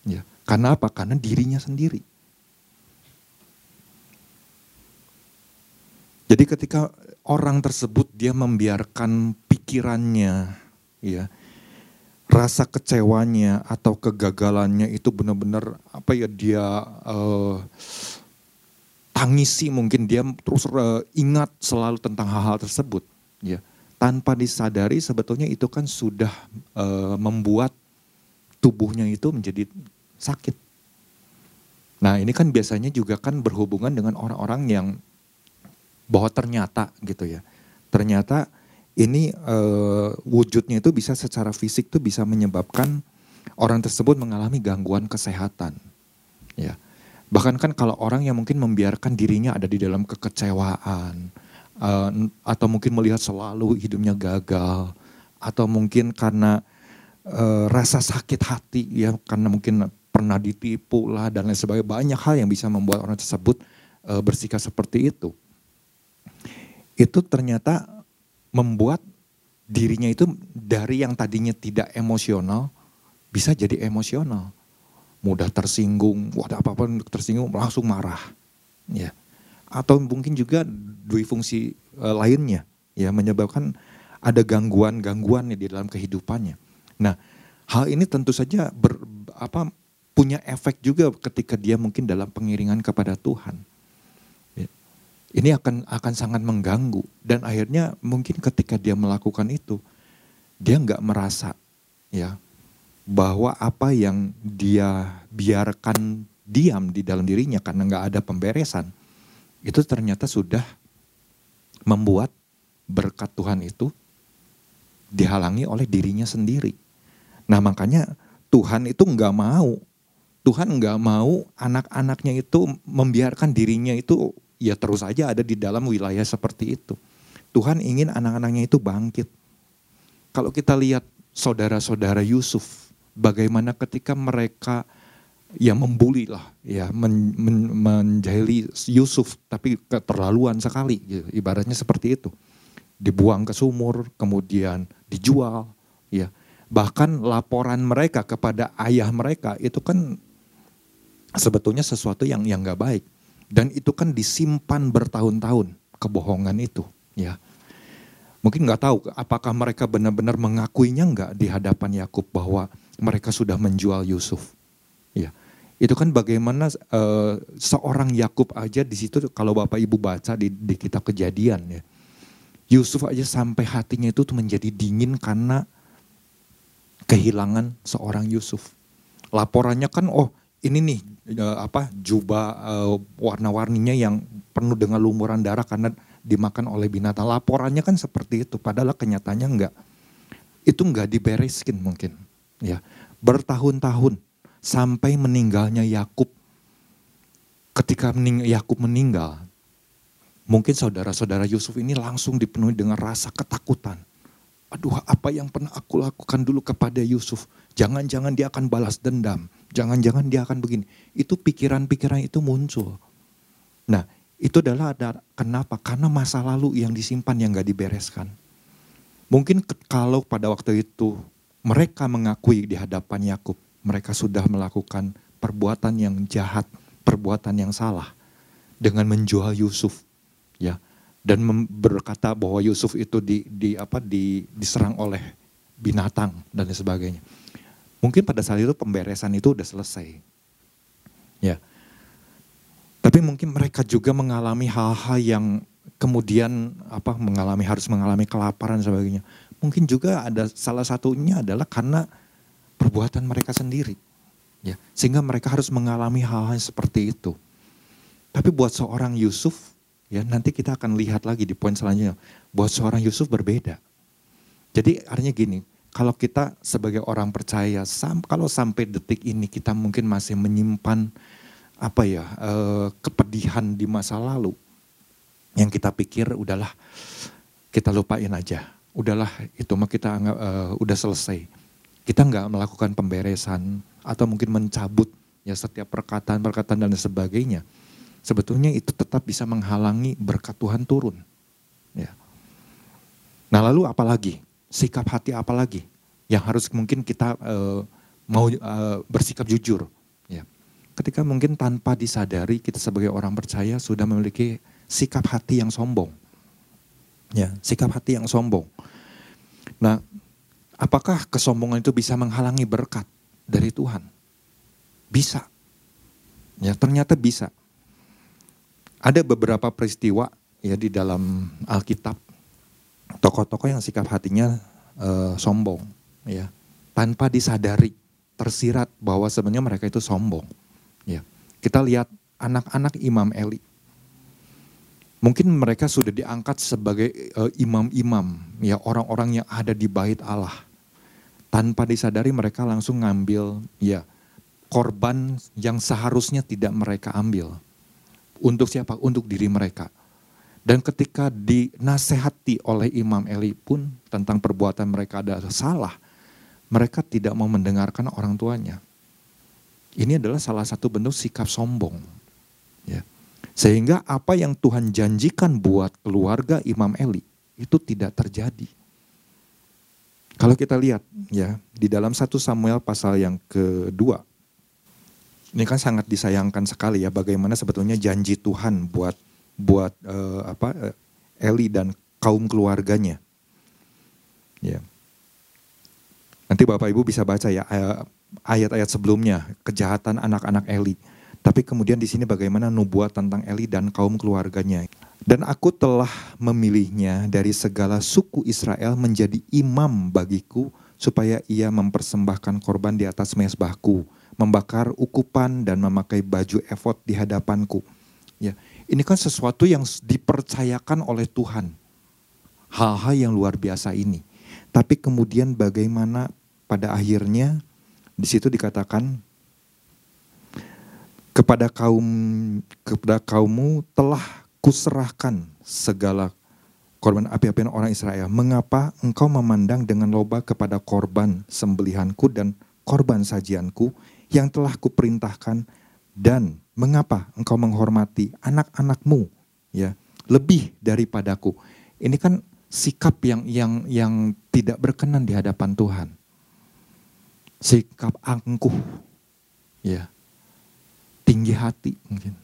Ya, 0.04 0.24
karena 0.44 0.76
apa? 0.76 0.88
Karena 0.92 1.16
dirinya 1.16 1.60
sendiri. 1.60 2.04
Jadi 6.28 6.44
ketika 6.48 6.90
orang 7.28 7.60
tersebut 7.60 8.08
dia 8.16 8.32
membiarkan 8.32 9.36
pikirannya, 9.52 10.56
ya, 11.04 11.28
rasa 12.28 12.66
kecewanya 12.66 13.62
atau 13.68 13.94
kegagalannya 13.94 14.90
itu 14.90 15.14
benar-benar 15.14 15.78
apa 15.94 16.12
ya 16.18 16.26
dia 16.26 16.66
uh, 17.06 17.62
tangisi 19.14 19.70
mungkin 19.70 20.10
dia 20.10 20.26
terus 20.42 20.66
uh, 20.68 21.06
ingat 21.14 21.54
selalu 21.62 22.02
tentang 22.02 22.26
hal-hal 22.28 22.58
tersebut, 22.58 23.06
ya, 23.40 23.62
tanpa 24.02 24.34
disadari 24.34 24.98
sebetulnya 24.98 25.46
itu 25.46 25.70
kan 25.70 25.86
sudah 25.86 26.34
uh, 26.74 27.16
membuat 27.16 27.72
tubuhnya 28.58 29.06
itu 29.06 29.30
menjadi 29.30 29.70
sakit. 30.18 30.58
Nah 32.02 32.20
ini 32.20 32.34
kan 32.36 32.50
biasanya 32.50 32.92
juga 32.92 33.16
kan 33.16 33.40
berhubungan 33.40 33.94
dengan 33.94 34.18
orang-orang 34.18 34.62
yang 34.68 34.88
bahwa 36.10 36.28
ternyata 36.34 36.92
gitu 37.06 37.30
ya, 37.30 37.46
ternyata 37.94 38.50
ini 38.94 39.34
uh, 39.34 40.14
wujudnya 40.22 40.78
itu 40.78 40.94
bisa 40.94 41.18
secara 41.18 41.50
fisik 41.50 41.90
tuh 41.90 41.98
bisa 41.98 42.22
menyebabkan 42.24 43.02
orang 43.58 43.82
tersebut 43.82 44.18
mengalami 44.18 44.62
gangguan 44.62 45.10
kesehatan, 45.10 45.78
ya. 46.54 46.78
Bahkan 47.34 47.58
kan 47.58 47.74
kalau 47.74 47.98
orang 47.98 48.22
yang 48.22 48.38
mungkin 48.38 48.62
membiarkan 48.62 49.18
dirinya 49.18 49.58
ada 49.58 49.66
di 49.66 49.82
dalam 49.82 50.06
kekecewaan, 50.06 51.34
uh, 51.82 52.10
atau 52.46 52.68
mungkin 52.70 52.94
melihat 52.94 53.18
selalu 53.18 53.82
hidupnya 53.82 54.14
gagal, 54.14 54.94
atau 55.42 55.66
mungkin 55.66 56.14
karena 56.14 56.62
uh, 57.28 57.66
rasa 57.68 58.00
sakit 58.00 58.42
hati 58.46 58.84
ya 58.94 59.16
karena 59.28 59.52
mungkin 59.52 59.92
pernah 60.14 60.38
ditipu 60.38 61.10
lah 61.10 61.28
dan 61.34 61.50
lain 61.50 61.58
sebagainya 61.58 61.88
banyak 61.88 62.20
hal 62.20 62.36
yang 62.40 62.48
bisa 62.48 62.70
membuat 62.70 63.04
orang 63.04 63.18
tersebut 63.18 63.60
uh, 64.08 64.22
bersikap 64.24 64.62
seperti 64.62 65.12
itu 65.12 65.36
itu 66.94 67.20
ternyata 67.26 67.90
membuat 68.54 69.02
dirinya 69.66 70.08
itu 70.08 70.30
dari 70.54 71.02
yang 71.02 71.18
tadinya 71.18 71.52
tidak 71.52 71.90
emosional 71.98 72.70
bisa 73.34 73.58
jadi 73.58 73.82
emosional. 73.90 74.54
Mudah 75.26 75.50
tersinggung, 75.50 76.36
wadah 76.38 76.62
apa-apa 76.62 76.86
tersinggung 77.10 77.50
langsung 77.50 77.90
marah. 77.90 78.20
Ya. 78.86 79.16
Atau 79.66 79.98
mungkin 79.98 80.38
juga 80.38 80.62
dua 81.04 81.26
fungsi 81.26 81.74
e, 81.98 82.08
lainnya 82.14 82.68
ya 82.94 83.10
menyebabkan 83.10 83.74
ada 84.22 84.46
gangguan-gangguan 84.46 85.50
di 85.58 85.66
dalam 85.66 85.90
kehidupannya. 85.90 86.56
Nah, 87.02 87.18
hal 87.66 87.90
ini 87.90 88.06
tentu 88.06 88.30
saja 88.30 88.70
ber, 88.70 89.02
apa 89.34 89.74
punya 90.14 90.38
efek 90.46 90.78
juga 90.86 91.10
ketika 91.10 91.58
dia 91.58 91.74
mungkin 91.74 92.06
dalam 92.06 92.30
pengiringan 92.30 92.86
kepada 92.86 93.18
Tuhan 93.18 93.66
ini 95.34 95.50
akan 95.50 95.90
akan 95.90 96.14
sangat 96.14 96.42
mengganggu 96.46 97.02
dan 97.26 97.42
akhirnya 97.42 97.98
mungkin 98.06 98.38
ketika 98.38 98.78
dia 98.78 98.94
melakukan 98.94 99.50
itu 99.50 99.82
dia 100.62 100.78
nggak 100.78 101.02
merasa 101.02 101.58
ya 102.14 102.38
bahwa 103.04 103.52
apa 103.58 103.92
yang 103.92 104.32
dia 104.40 105.20
biarkan 105.34 106.24
diam 106.46 106.94
di 106.94 107.02
dalam 107.04 107.26
dirinya 107.26 107.60
karena 107.60 107.84
nggak 107.90 108.04
ada 108.14 108.20
pemberesan 108.22 108.88
itu 109.66 109.82
ternyata 109.84 110.30
sudah 110.30 110.64
membuat 111.84 112.32
berkat 112.88 113.34
Tuhan 113.34 113.66
itu 113.66 113.92
dihalangi 115.14 115.68
oleh 115.68 115.86
dirinya 115.86 116.24
sendiri. 116.24 116.76
Nah 117.50 117.60
makanya 117.60 118.16
Tuhan 118.54 118.88
itu 118.88 119.04
nggak 119.04 119.34
mau 119.36 119.82
Tuhan 120.44 120.76
nggak 120.76 121.00
mau 121.00 121.48
anak-anaknya 121.56 122.44
itu 122.44 122.68
membiarkan 122.84 123.56
dirinya 123.56 123.96
itu 123.96 124.36
ya 124.64 124.80
terus 124.80 125.04
saja 125.04 125.36
ada 125.36 125.44
di 125.44 125.60
dalam 125.60 125.84
wilayah 125.84 126.24
seperti 126.24 126.80
itu. 126.80 126.96
Tuhan 127.52 127.84
ingin 127.84 128.08
anak-anaknya 128.08 128.66
itu 128.66 128.80
bangkit. 128.80 129.28
Kalau 130.32 130.50
kita 130.50 130.74
lihat 130.80 131.04
saudara-saudara 131.36 132.24
Yusuf, 132.24 132.90
bagaimana 133.14 133.76
ketika 133.76 134.18
mereka 134.18 134.88
ya 135.60 135.78
membuli 135.78 136.26
lah, 136.26 136.50
ya 136.66 136.90
men, 136.90 137.36
men, 137.38 137.70
menjahili 137.70 138.66
Yusuf, 138.90 139.38
tapi 139.46 139.78
keterlaluan 139.86 140.58
sekali, 140.58 140.98
gitu. 141.06 141.28
ibaratnya 141.30 141.78
seperti 141.78 142.18
itu. 142.18 142.34
Dibuang 142.98 143.46
ke 143.46 143.54
sumur, 143.54 144.10
kemudian 144.18 144.90
dijual, 145.06 145.70
ya. 146.10 146.34
Bahkan 146.74 147.22
laporan 147.22 147.86
mereka 147.86 148.26
kepada 148.26 148.74
ayah 148.82 149.14
mereka 149.14 149.54
itu 149.62 149.78
kan 149.78 150.18
sebetulnya 151.38 151.86
sesuatu 151.86 152.26
yang 152.26 152.42
yang 152.50 152.66
nggak 152.66 152.82
baik. 152.82 153.06
Dan 153.54 153.70
itu 153.70 153.94
kan 153.94 154.18
disimpan 154.18 154.90
bertahun-tahun 154.90 155.78
kebohongan 156.02 156.58
itu, 156.58 156.82
ya. 157.14 157.38
Mungkin 158.42 158.66
nggak 158.66 158.82
tahu 158.82 158.98
apakah 159.14 159.54
mereka 159.54 159.86
benar-benar 159.86 160.36
mengakuinya 160.36 161.06
nggak 161.06 161.32
di 161.38 161.48
hadapan 161.48 162.04
Yakub 162.04 162.26
bahwa 162.34 162.68
mereka 162.98 163.30
sudah 163.30 163.56
menjual 163.56 164.04
Yusuf. 164.04 164.58
Ya, 165.14 165.30
itu 165.78 165.94
kan 165.94 166.10
bagaimana 166.10 166.74
uh, 166.92 167.40
seorang 167.56 168.12
Yakub 168.18 168.52
aja 168.58 168.82
di 168.82 168.98
situ 168.98 169.30
kalau 169.32 169.54
bapak 169.54 169.78
ibu 169.80 170.02
baca 170.02 170.34
di, 170.34 170.50
di 170.50 170.76
kitab 170.76 171.06
kejadian 171.06 171.80
ya, 171.80 171.82
Yusuf 172.74 173.06
aja 173.06 173.22
sampai 173.22 173.64
hatinya 173.70 174.10
itu 174.10 174.26
menjadi 174.34 174.74
dingin 174.74 175.16
karena 175.16 175.70
kehilangan 177.06 177.78
seorang 177.86 178.26
Yusuf. 178.28 178.74
Laporannya 179.30 179.88
kan 179.88 180.10
oh 180.10 180.34
ini 180.64 180.80
nih 180.80 181.00
uh, 181.44 181.68
apa 181.68 181.92
jubah 181.92 182.46
uh, 182.64 182.96
warna-warninya 183.20 183.92
yang 183.92 184.24
penuh 184.56 184.80
dengan 184.80 185.04
lumuran 185.04 185.44
darah 185.44 185.68
karena 185.68 185.92
dimakan 186.24 186.72
oleh 186.72 186.88
binatang. 186.88 187.28
Laporannya 187.28 187.84
kan 187.84 188.00
seperti 188.00 188.48
itu, 188.48 188.56
padahal 188.56 188.96
kenyataannya 188.96 189.48
enggak. 189.48 189.74
Itu 190.64 190.88
enggak 190.88 191.12
dibereskin 191.12 191.76
mungkin. 191.84 192.16
Ya, 192.64 192.80
bertahun-tahun 193.20 194.16
sampai 194.64 195.20
meninggalnya 195.20 195.84
Yakub. 195.84 196.32
Ketika 197.76 198.16
mening 198.16 198.48
Yakub 198.48 198.80
meninggal, 198.80 199.44
mungkin 200.48 200.72
saudara-saudara 200.72 201.44
Yusuf 201.50 201.76
ini 201.76 201.92
langsung 201.92 202.40
dipenuhi 202.40 202.72
dengan 202.72 202.96
rasa 202.96 203.34
ketakutan. 203.34 204.00
Aduh, 204.74 204.98
apa 205.06 205.30
yang 205.30 205.54
pernah 205.54 205.70
aku 205.70 206.02
lakukan 206.02 206.42
dulu 206.42 206.66
kepada 206.66 206.98
Yusuf? 207.06 207.46
Jangan-jangan 207.78 208.34
dia 208.34 208.50
akan 208.50 208.74
balas 208.74 208.98
dendam 208.98 209.46
Jangan-jangan 209.74 210.30
dia 210.30 210.46
akan 210.46 210.62
begini. 210.62 210.86
Itu 211.18 211.38
pikiran-pikiran 211.38 212.22
itu 212.22 212.42
muncul. 212.42 212.98
Nah, 213.90 214.06
itu 214.38 214.62
adalah 214.62 214.94
ada 214.94 215.22
kenapa? 215.34 215.82
Karena 215.82 216.10
masa 216.10 216.46
lalu 216.46 216.82
yang 216.86 216.94
disimpan 216.94 217.34
yang 217.42 217.58
gak 217.58 217.70
dibereskan. 217.70 218.30
Mungkin 219.34 219.66
kalau 219.90 220.22
pada 220.22 220.50
waktu 220.54 220.86
itu 220.86 221.18
mereka 221.66 222.06
mengakui 222.06 222.70
di 222.70 222.78
hadapan 222.78 223.34
Yakub, 223.34 223.58
mereka 223.82 224.14
sudah 224.14 224.46
melakukan 224.46 225.18
perbuatan 225.42 225.98
yang 225.98 226.16
jahat, 226.30 226.70
perbuatan 227.02 227.58
yang 227.58 227.74
salah 227.74 228.14
dengan 228.78 229.10
menjual 229.10 229.58
Yusuf, 229.58 230.06
ya, 230.62 230.78
dan 231.24 231.40
berkata 231.72 232.36
bahwa 232.36 232.60
Yusuf 232.60 233.00
itu 233.00 233.24
di, 233.24 233.48
di 233.48 233.80
apa 233.80 234.04
di, 234.04 234.44
diserang 234.52 235.00
oleh 235.00 235.24
binatang 235.80 236.36
dan 236.52 236.68
sebagainya 236.68 237.24
Mungkin 238.04 238.28
pada 238.28 238.44
saat 238.44 238.60
itu 238.60 238.76
pemberesan 238.76 239.32
itu 239.32 239.56
udah 239.56 239.64
selesai. 239.64 240.20
Ya. 241.40 241.56
Tapi 243.00 243.24
mungkin 243.24 243.56
mereka 243.56 243.80
juga 243.80 244.12
mengalami 244.12 244.68
hal-hal 244.68 245.18
yang 245.24 245.46
kemudian 245.96 246.76
apa 246.92 247.16
mengalami 247.16 247.64
harus 247.64 247.88
mengalami 247.88 248.28
kelaparan 248.28 248.84
dan 248.84 248.92
sebagainya. 248.92 249.24
Mungkin 249.64 249.88
juga 249.88 250.28
ada 250.28 250.52
salah 250.52 250.84
satunya 250.84 251.40
adalah 251.40 251.64
karena 251.64 252.04
perbuatan 252.76 253.24
mereka 253.24 253.56
sendiri. 253.56 253.96
Ya, 254.64 254.76
sehingga 254.92 255.24
mereka 255.24 255.52
harus 255.52 255.72
mengalami 255.72 256.24
hal-hal 256.24 256.60
seperti 256.60 257.16
itu. 257.16 257.36
Tapi 258.36 258.52
buat 258.52 258.72
seorang 258.72 259.16
Yusuf, 259.16 259.73
ya 260.14 260.22
nanti 260.22 260.54
kita 260.54 260.78
akan 260.78 260.94
lihat 260.94 261.26
lagi 261.26 261.50
di 261.50 261.58
poin 261.58 261.74
selanjutnya. 261.74 262.14
Buat 262.54 262.70
seorang 262.70 263.02
Yusuf 263.02 263.26
berbeda. 263.26 263.82
Jadi 264.74 265.02
artinya 265.10 265.34
gini, 265.34 265.66
kalau 265.90 266.14
kita 266.14 266.54
sebagai 266.62 267.02
orang 267.06 267.34
percaya, 267.34 267.82
sam, 267.90 268.22
kalau 268.22 268.46
sampai 268.46 268.86
detik 268.86 269.26
ini 269.26 269.50
kita 269.50 269.74
mungkin 269.74 270.06
masih 270.06 270.38
menyimpan 270.38 271.10
apa 271.82 272.06
ya 272.06 272.24
eh, 272.38 272.88
kepedihan 273.02 273.74
di 273.74 273.90
masa 273.90 274.22
lalu 274.22 274.54
yang 275.58 275.70
kita 275.70 275.90
pikir 275.94 276.34
udahlah 276.34 276.70
kita 277.74 277.90
lupain 277.90 278.30
aja 278.30 278.74
udahlah 278.94 279.30
itu 279.58 279.74
mah 279.74 279.90
kita 279.90 280.14
anggap 280.14 280.38
uh, 280.38 280.72
udah 280.78 280.98
selesai 280.98 281.50
kita 282.06 282.22
nggak 282.22 282.46
melakukan 282.46 282.94
pemberesan 282.94 283.82
atau 284.06 284.30
mungkin 284.30 284.54
mencabut 284.54 285.10
ya 285.42 285.58
setiap 285.58 285.90
perkataan-perkataan 285.90 286.86
dan 286.86 286.94
sebagainya 286.94 287.66
sebetulnya 288.24 288.72
itu 288.72 288.96
tetap 288.96 289.28
bisa 289.28 289.44
menghalangi 289.44 290.16
berkat 290.16 290.56
Tuhan 290.56 290.88
turun 290.88 291.20
ya 291.94 292.10
nah 293.52 293.62
lalu 293.62 293.86
apalagi 293.86 294.40
sikap 294.72 295.06
hati 295.12 295.36
apalagi 295.36 295.86
yang 296.32 296.42
harus 296.42 296.72
mungkin 296.72 297.04
kita 297.06 297.38
uh, 297.38 297.84
mau 298.26 298.48
uh, 298.50 299.04
bersikap 299.12 299.46
jujur 299.46 299.86
ketika 300.94 301.26
mungkin 301.26 301.58
tanpa 301.58 301.98
disadari 301.98 302.62
kita 302.62 302.78
sebagai 302.78 303.10
orang 303.10 303.34
percaya 303.34 303.82
sudah 303.82 304.06
memiliki 304.06 304.62
sikap 304.86 305.26
hati 305.26 305.62
yang 305.62 305.74
sombong. 305.74 306.14
Ya, 307.34 307.50
sikap 307.66 307.90
hati 307.90 308.14
yang 308.14 308.30
sombong. 308.30 308.70
Nah, 309.82 309.98
apakah 310.78 311.26
kesombongan 311.26 311.82
itu 311.82 311.90
bisa 311.90 312.14
menghalangi 312.14 312.70
berkat 312.70 313.10
dari 313.50 313.74
Tuhan? 313.74 314.06
Bisa. 315.10 315.50
Ya, 316.62 316.78
ternyata 316.78 317.18
bisa. 317.18 317.50
Ada 319.04 319.20
beberapa 319.20 319.68
peristiwa 319.68 320.32
ya 320.64 320.80
di 320.80 320.88
dalam 320.88 321.52
Alkitab 321.68 322.16
tokoh-tokoh 323.20 323.68
yang 323.68 323.84
sikap 323.84 324.08
hatinya 324.08 324.58
uh, 324.96 325.36
sombong 325.36 325.84
ya 326.24 326.48
tanpa 326.96 327.28
disadari 327.28 327.92
tersirat 328.40 328.88
bahwa 329.04 329.28
sebenarnya 329.28 329.60
mereka 329.62 329.92
itu 329.92 330.00
sombong 330.00 330.48
Ya. 331.04 331.22
Kita 331.60 331.84
lihat 331.84 332.12
anak-anak 332.40 333.00
Imam 333.00 333.32
Eli. 333.36 333.60
Mungkin 335.24 335.48
mereka 335.56 335.88
sudah 335.88 336.12
diangkat 336.12 336.60
sebagai 336.60 337.08
uh, 337.40 337.48
imam-imam, 337.56 338.36
ya 338.60 338.76
orang-orang 338.84 339.40
yang 339.40 339.48
ada 339.48 339.72
di 339.72 339.88
bait 339.88 340.20
Allah. 340.20 340.52
Tanpa 341.48 341.88
disadari 341.88 342.36
mereka 342.36 342.68
langsung 342.68 343.06
ngambil 343.06 343.64
ya 343.80 344.04
korban 344.68 345.40
yang 345.56 345.80
seharusnya 345.80 346.44
tidak 346.44 346.76
mereka 346.76 347.16
ambil. 347.16 347.56
Untuk 348.42 348.70
siapa? 348.70 348.98
Untuk 348.98 349.28
diri 349.30 349.46
mereka. 349.50 349.92
Dan 350.64 350.80
ketika 350.80 351.28
dinasehati 351.28 352.64
oleh 352.64 352.88
Imam 352.96 353.28
Eli 353.28 353.52
pun 353.52 353.92
tentang 354.08 354.40
perbuatan 354.40 354.88
mereka 354.88 355.20
adalah 355.20 355.52
salah, 355.52 355.96
mereka 356.72 357.04
tidak 357.04 357.36
mau 357.36 357.52
mendengarkan 357.52 358.08
orang 358.16 358.40
tuanya. 358.40 358.80
Ini 359.94 360.18
adalah 360.18 360.40
salah 360.40 360.64
satu 360.64 360.88
bentuk 360.90 361.14
sikap 361.14 361.46
sombong. 361.46 362.00
Ya. 362.88 363.04
Sehingga 363.54 364.02
apa 364.08 364.34
yang 364.34 364.58
Tuhan 364.58 364.90
janjikan 364.90 365.60
buat 365.60 365.94
keluarga 366.02 366.64
Imam 366.66 366.96
Eli 366.98 367.22
itu 367.60 367.78
tidak 367.78 368.18
terjadi. 368.18 368.66
Kalau 370.34 370.58
kita 370.58 370.74
lihat 370.74 371.06
ya 371.30 371.62
di 371.78 371.86
dalam 371.86 372.18
satu 372.18 372.42
Samuel 372.42 372.82
pasal 372.82 373.22
yang 373.22 373.38
kedua, 373.46 374.26
ini 375.54 375.64
kan 375.70 375.78
sangat 375.78 376.10
disayangkan 376.10 376.66
sekali 376.66 377.06
ya 377.06 377.14
bagaimana 377.14 377.54
sebetulnya 377.54 377.94
janji 377.94 378.34
Tuhan 378.34 378.90
buat 378.90 379.14
buat 379.54 379.94
uh, 380.02 380.50
apa 380.50 380.74
uh, 380.74 380.94
Eli 381.38 381.70
dan 381.70 381.94
kaum 382.18 382.50
keluarganya. 382.50 383.22
Ya. 384.64 384.82
Nanti 386.50 386.64
Bapak 386.66 386.90
Ibu 386.90 387.06
bisa 387.06 387.22
baca 387.22 387.54
ya 387.54 387.68
uh, 387.70 388.02
ayat-ayat 388.42 388.90
sebelumnya, 388.90 389.46
kejahatan 389.62 390.18
anak-anak 390.18 390.66
Eli. 390.66 390.98
Tapi 391.44 391.62
kemudian 391.62 392.00
di 392.00 392.08
sini 392.08 392.24
bagaimana 392.24 392.72
nubuat 392.72 393.12
tentang 393.12 393.44
Eli 393.44 393.68
dan 393.68 393.92
kaum 393.92 394.16
keluarganya. 394.16 394.88
Dan 395.24 395.44
aku 395.44 395.70
telah 395.76 396.10
memilihnya 396.40 397.28
dari 397.28 397.52
segala 397.52 398.00
suku 398.00 398.48
Israel 398.48 398.96
menjadi 398.96 399.44
imam 399.52 400.10
bagiku 400.10 400.72
supaya 400.96 401.44
ia 401.52 401.68
mempersembahkan 401.68 402.64
korban 402.64 402.96
di 402.96 403.04
atas 403.04 403.36
mesbahku, 403.36 404.08
membakar 404.36 404.92
ukupan 404.98 405.66
dan 405.66 405.82
memakai 405.82 406.26
baju 406.26 406.62
efod 406.70 406.98
di 407.06 407.14
hadapanku. 407.18 407.86
Ya, 408.42 408.58
ini 408.90 409.02
kan 409.06 409.16
sesuatu 409.16 409.64
yang 409.64 409.86
dipercayakan 409.86 411.06
oleh 411.06 411.30
Tuhan. 411.30 411.74
Hal-hal 412.74 413.14
yang 413.14 413.32
luar 413.32 413.56
biasa 413.56 413.94
ini. 413.94 414.26
Tapi 414.74 414.98
kemudian 414.98 415.54
bagaimana 415.54 416.34
pada 416.66 416.90
akhirnya 416.98 417.62
di 418.18 418.26
situ 418.26 418.50
dikatakan 418.50 419.22
kepada 421.34 421.70
kaum 421.70 422.08
kepada 422.82 423.22
kaummu 423.22 423.86
telah 423.94 424.22
kuserahkan 424.62 425.46
segala 425.62 426.34
korban 427.02 427.28
api-apian 427.28 427.68
orang 427.68 427.92
Israel. 427.92 428.30
Mengapa 428.30 428.96
engkau 429.04 429.28
memandang 429.28 429.84
dengan 429.84 430.08
loba 430.14 430.40
kepada 430.40 430.80
korban 430.80 431.44
sembelihanku 431.52 432.32
dan 432.32 432.56
korban 432.88 433.28
sajianku 433.28 433.92
yang 434.34 434.50
telah 434.50 434.74
kuperintahkan 434.76 435.64
dan 436.18 436.58
mengapa 436.74 437.30
engkau 437.38 437.56
menghormati 437.56 438.34
anak-anakmu 438.42 439.30
ya 439.70 439.94
lebih 440.26 440.74
daripadaku. 440.82 441.54
Ini 442.02 442.18
kan 442.18 442.42
sikap 442.68 443.22
yang 443.22 443.46
yang 443.46 443.86
yang 443.86 444.14
tidak 444.50 444.82
berkenan 444.82 445.24
di 445.24 445.38
hadapan 445.38 445.78
Tuhan 445.78 446.10
sikap 447.64 448.20
angkuh, 448.20 448.76
ya, 449.80 450.12
tinggi 451.24 451.56
hati 451.56 451.96
mungkin. 452.12 452.36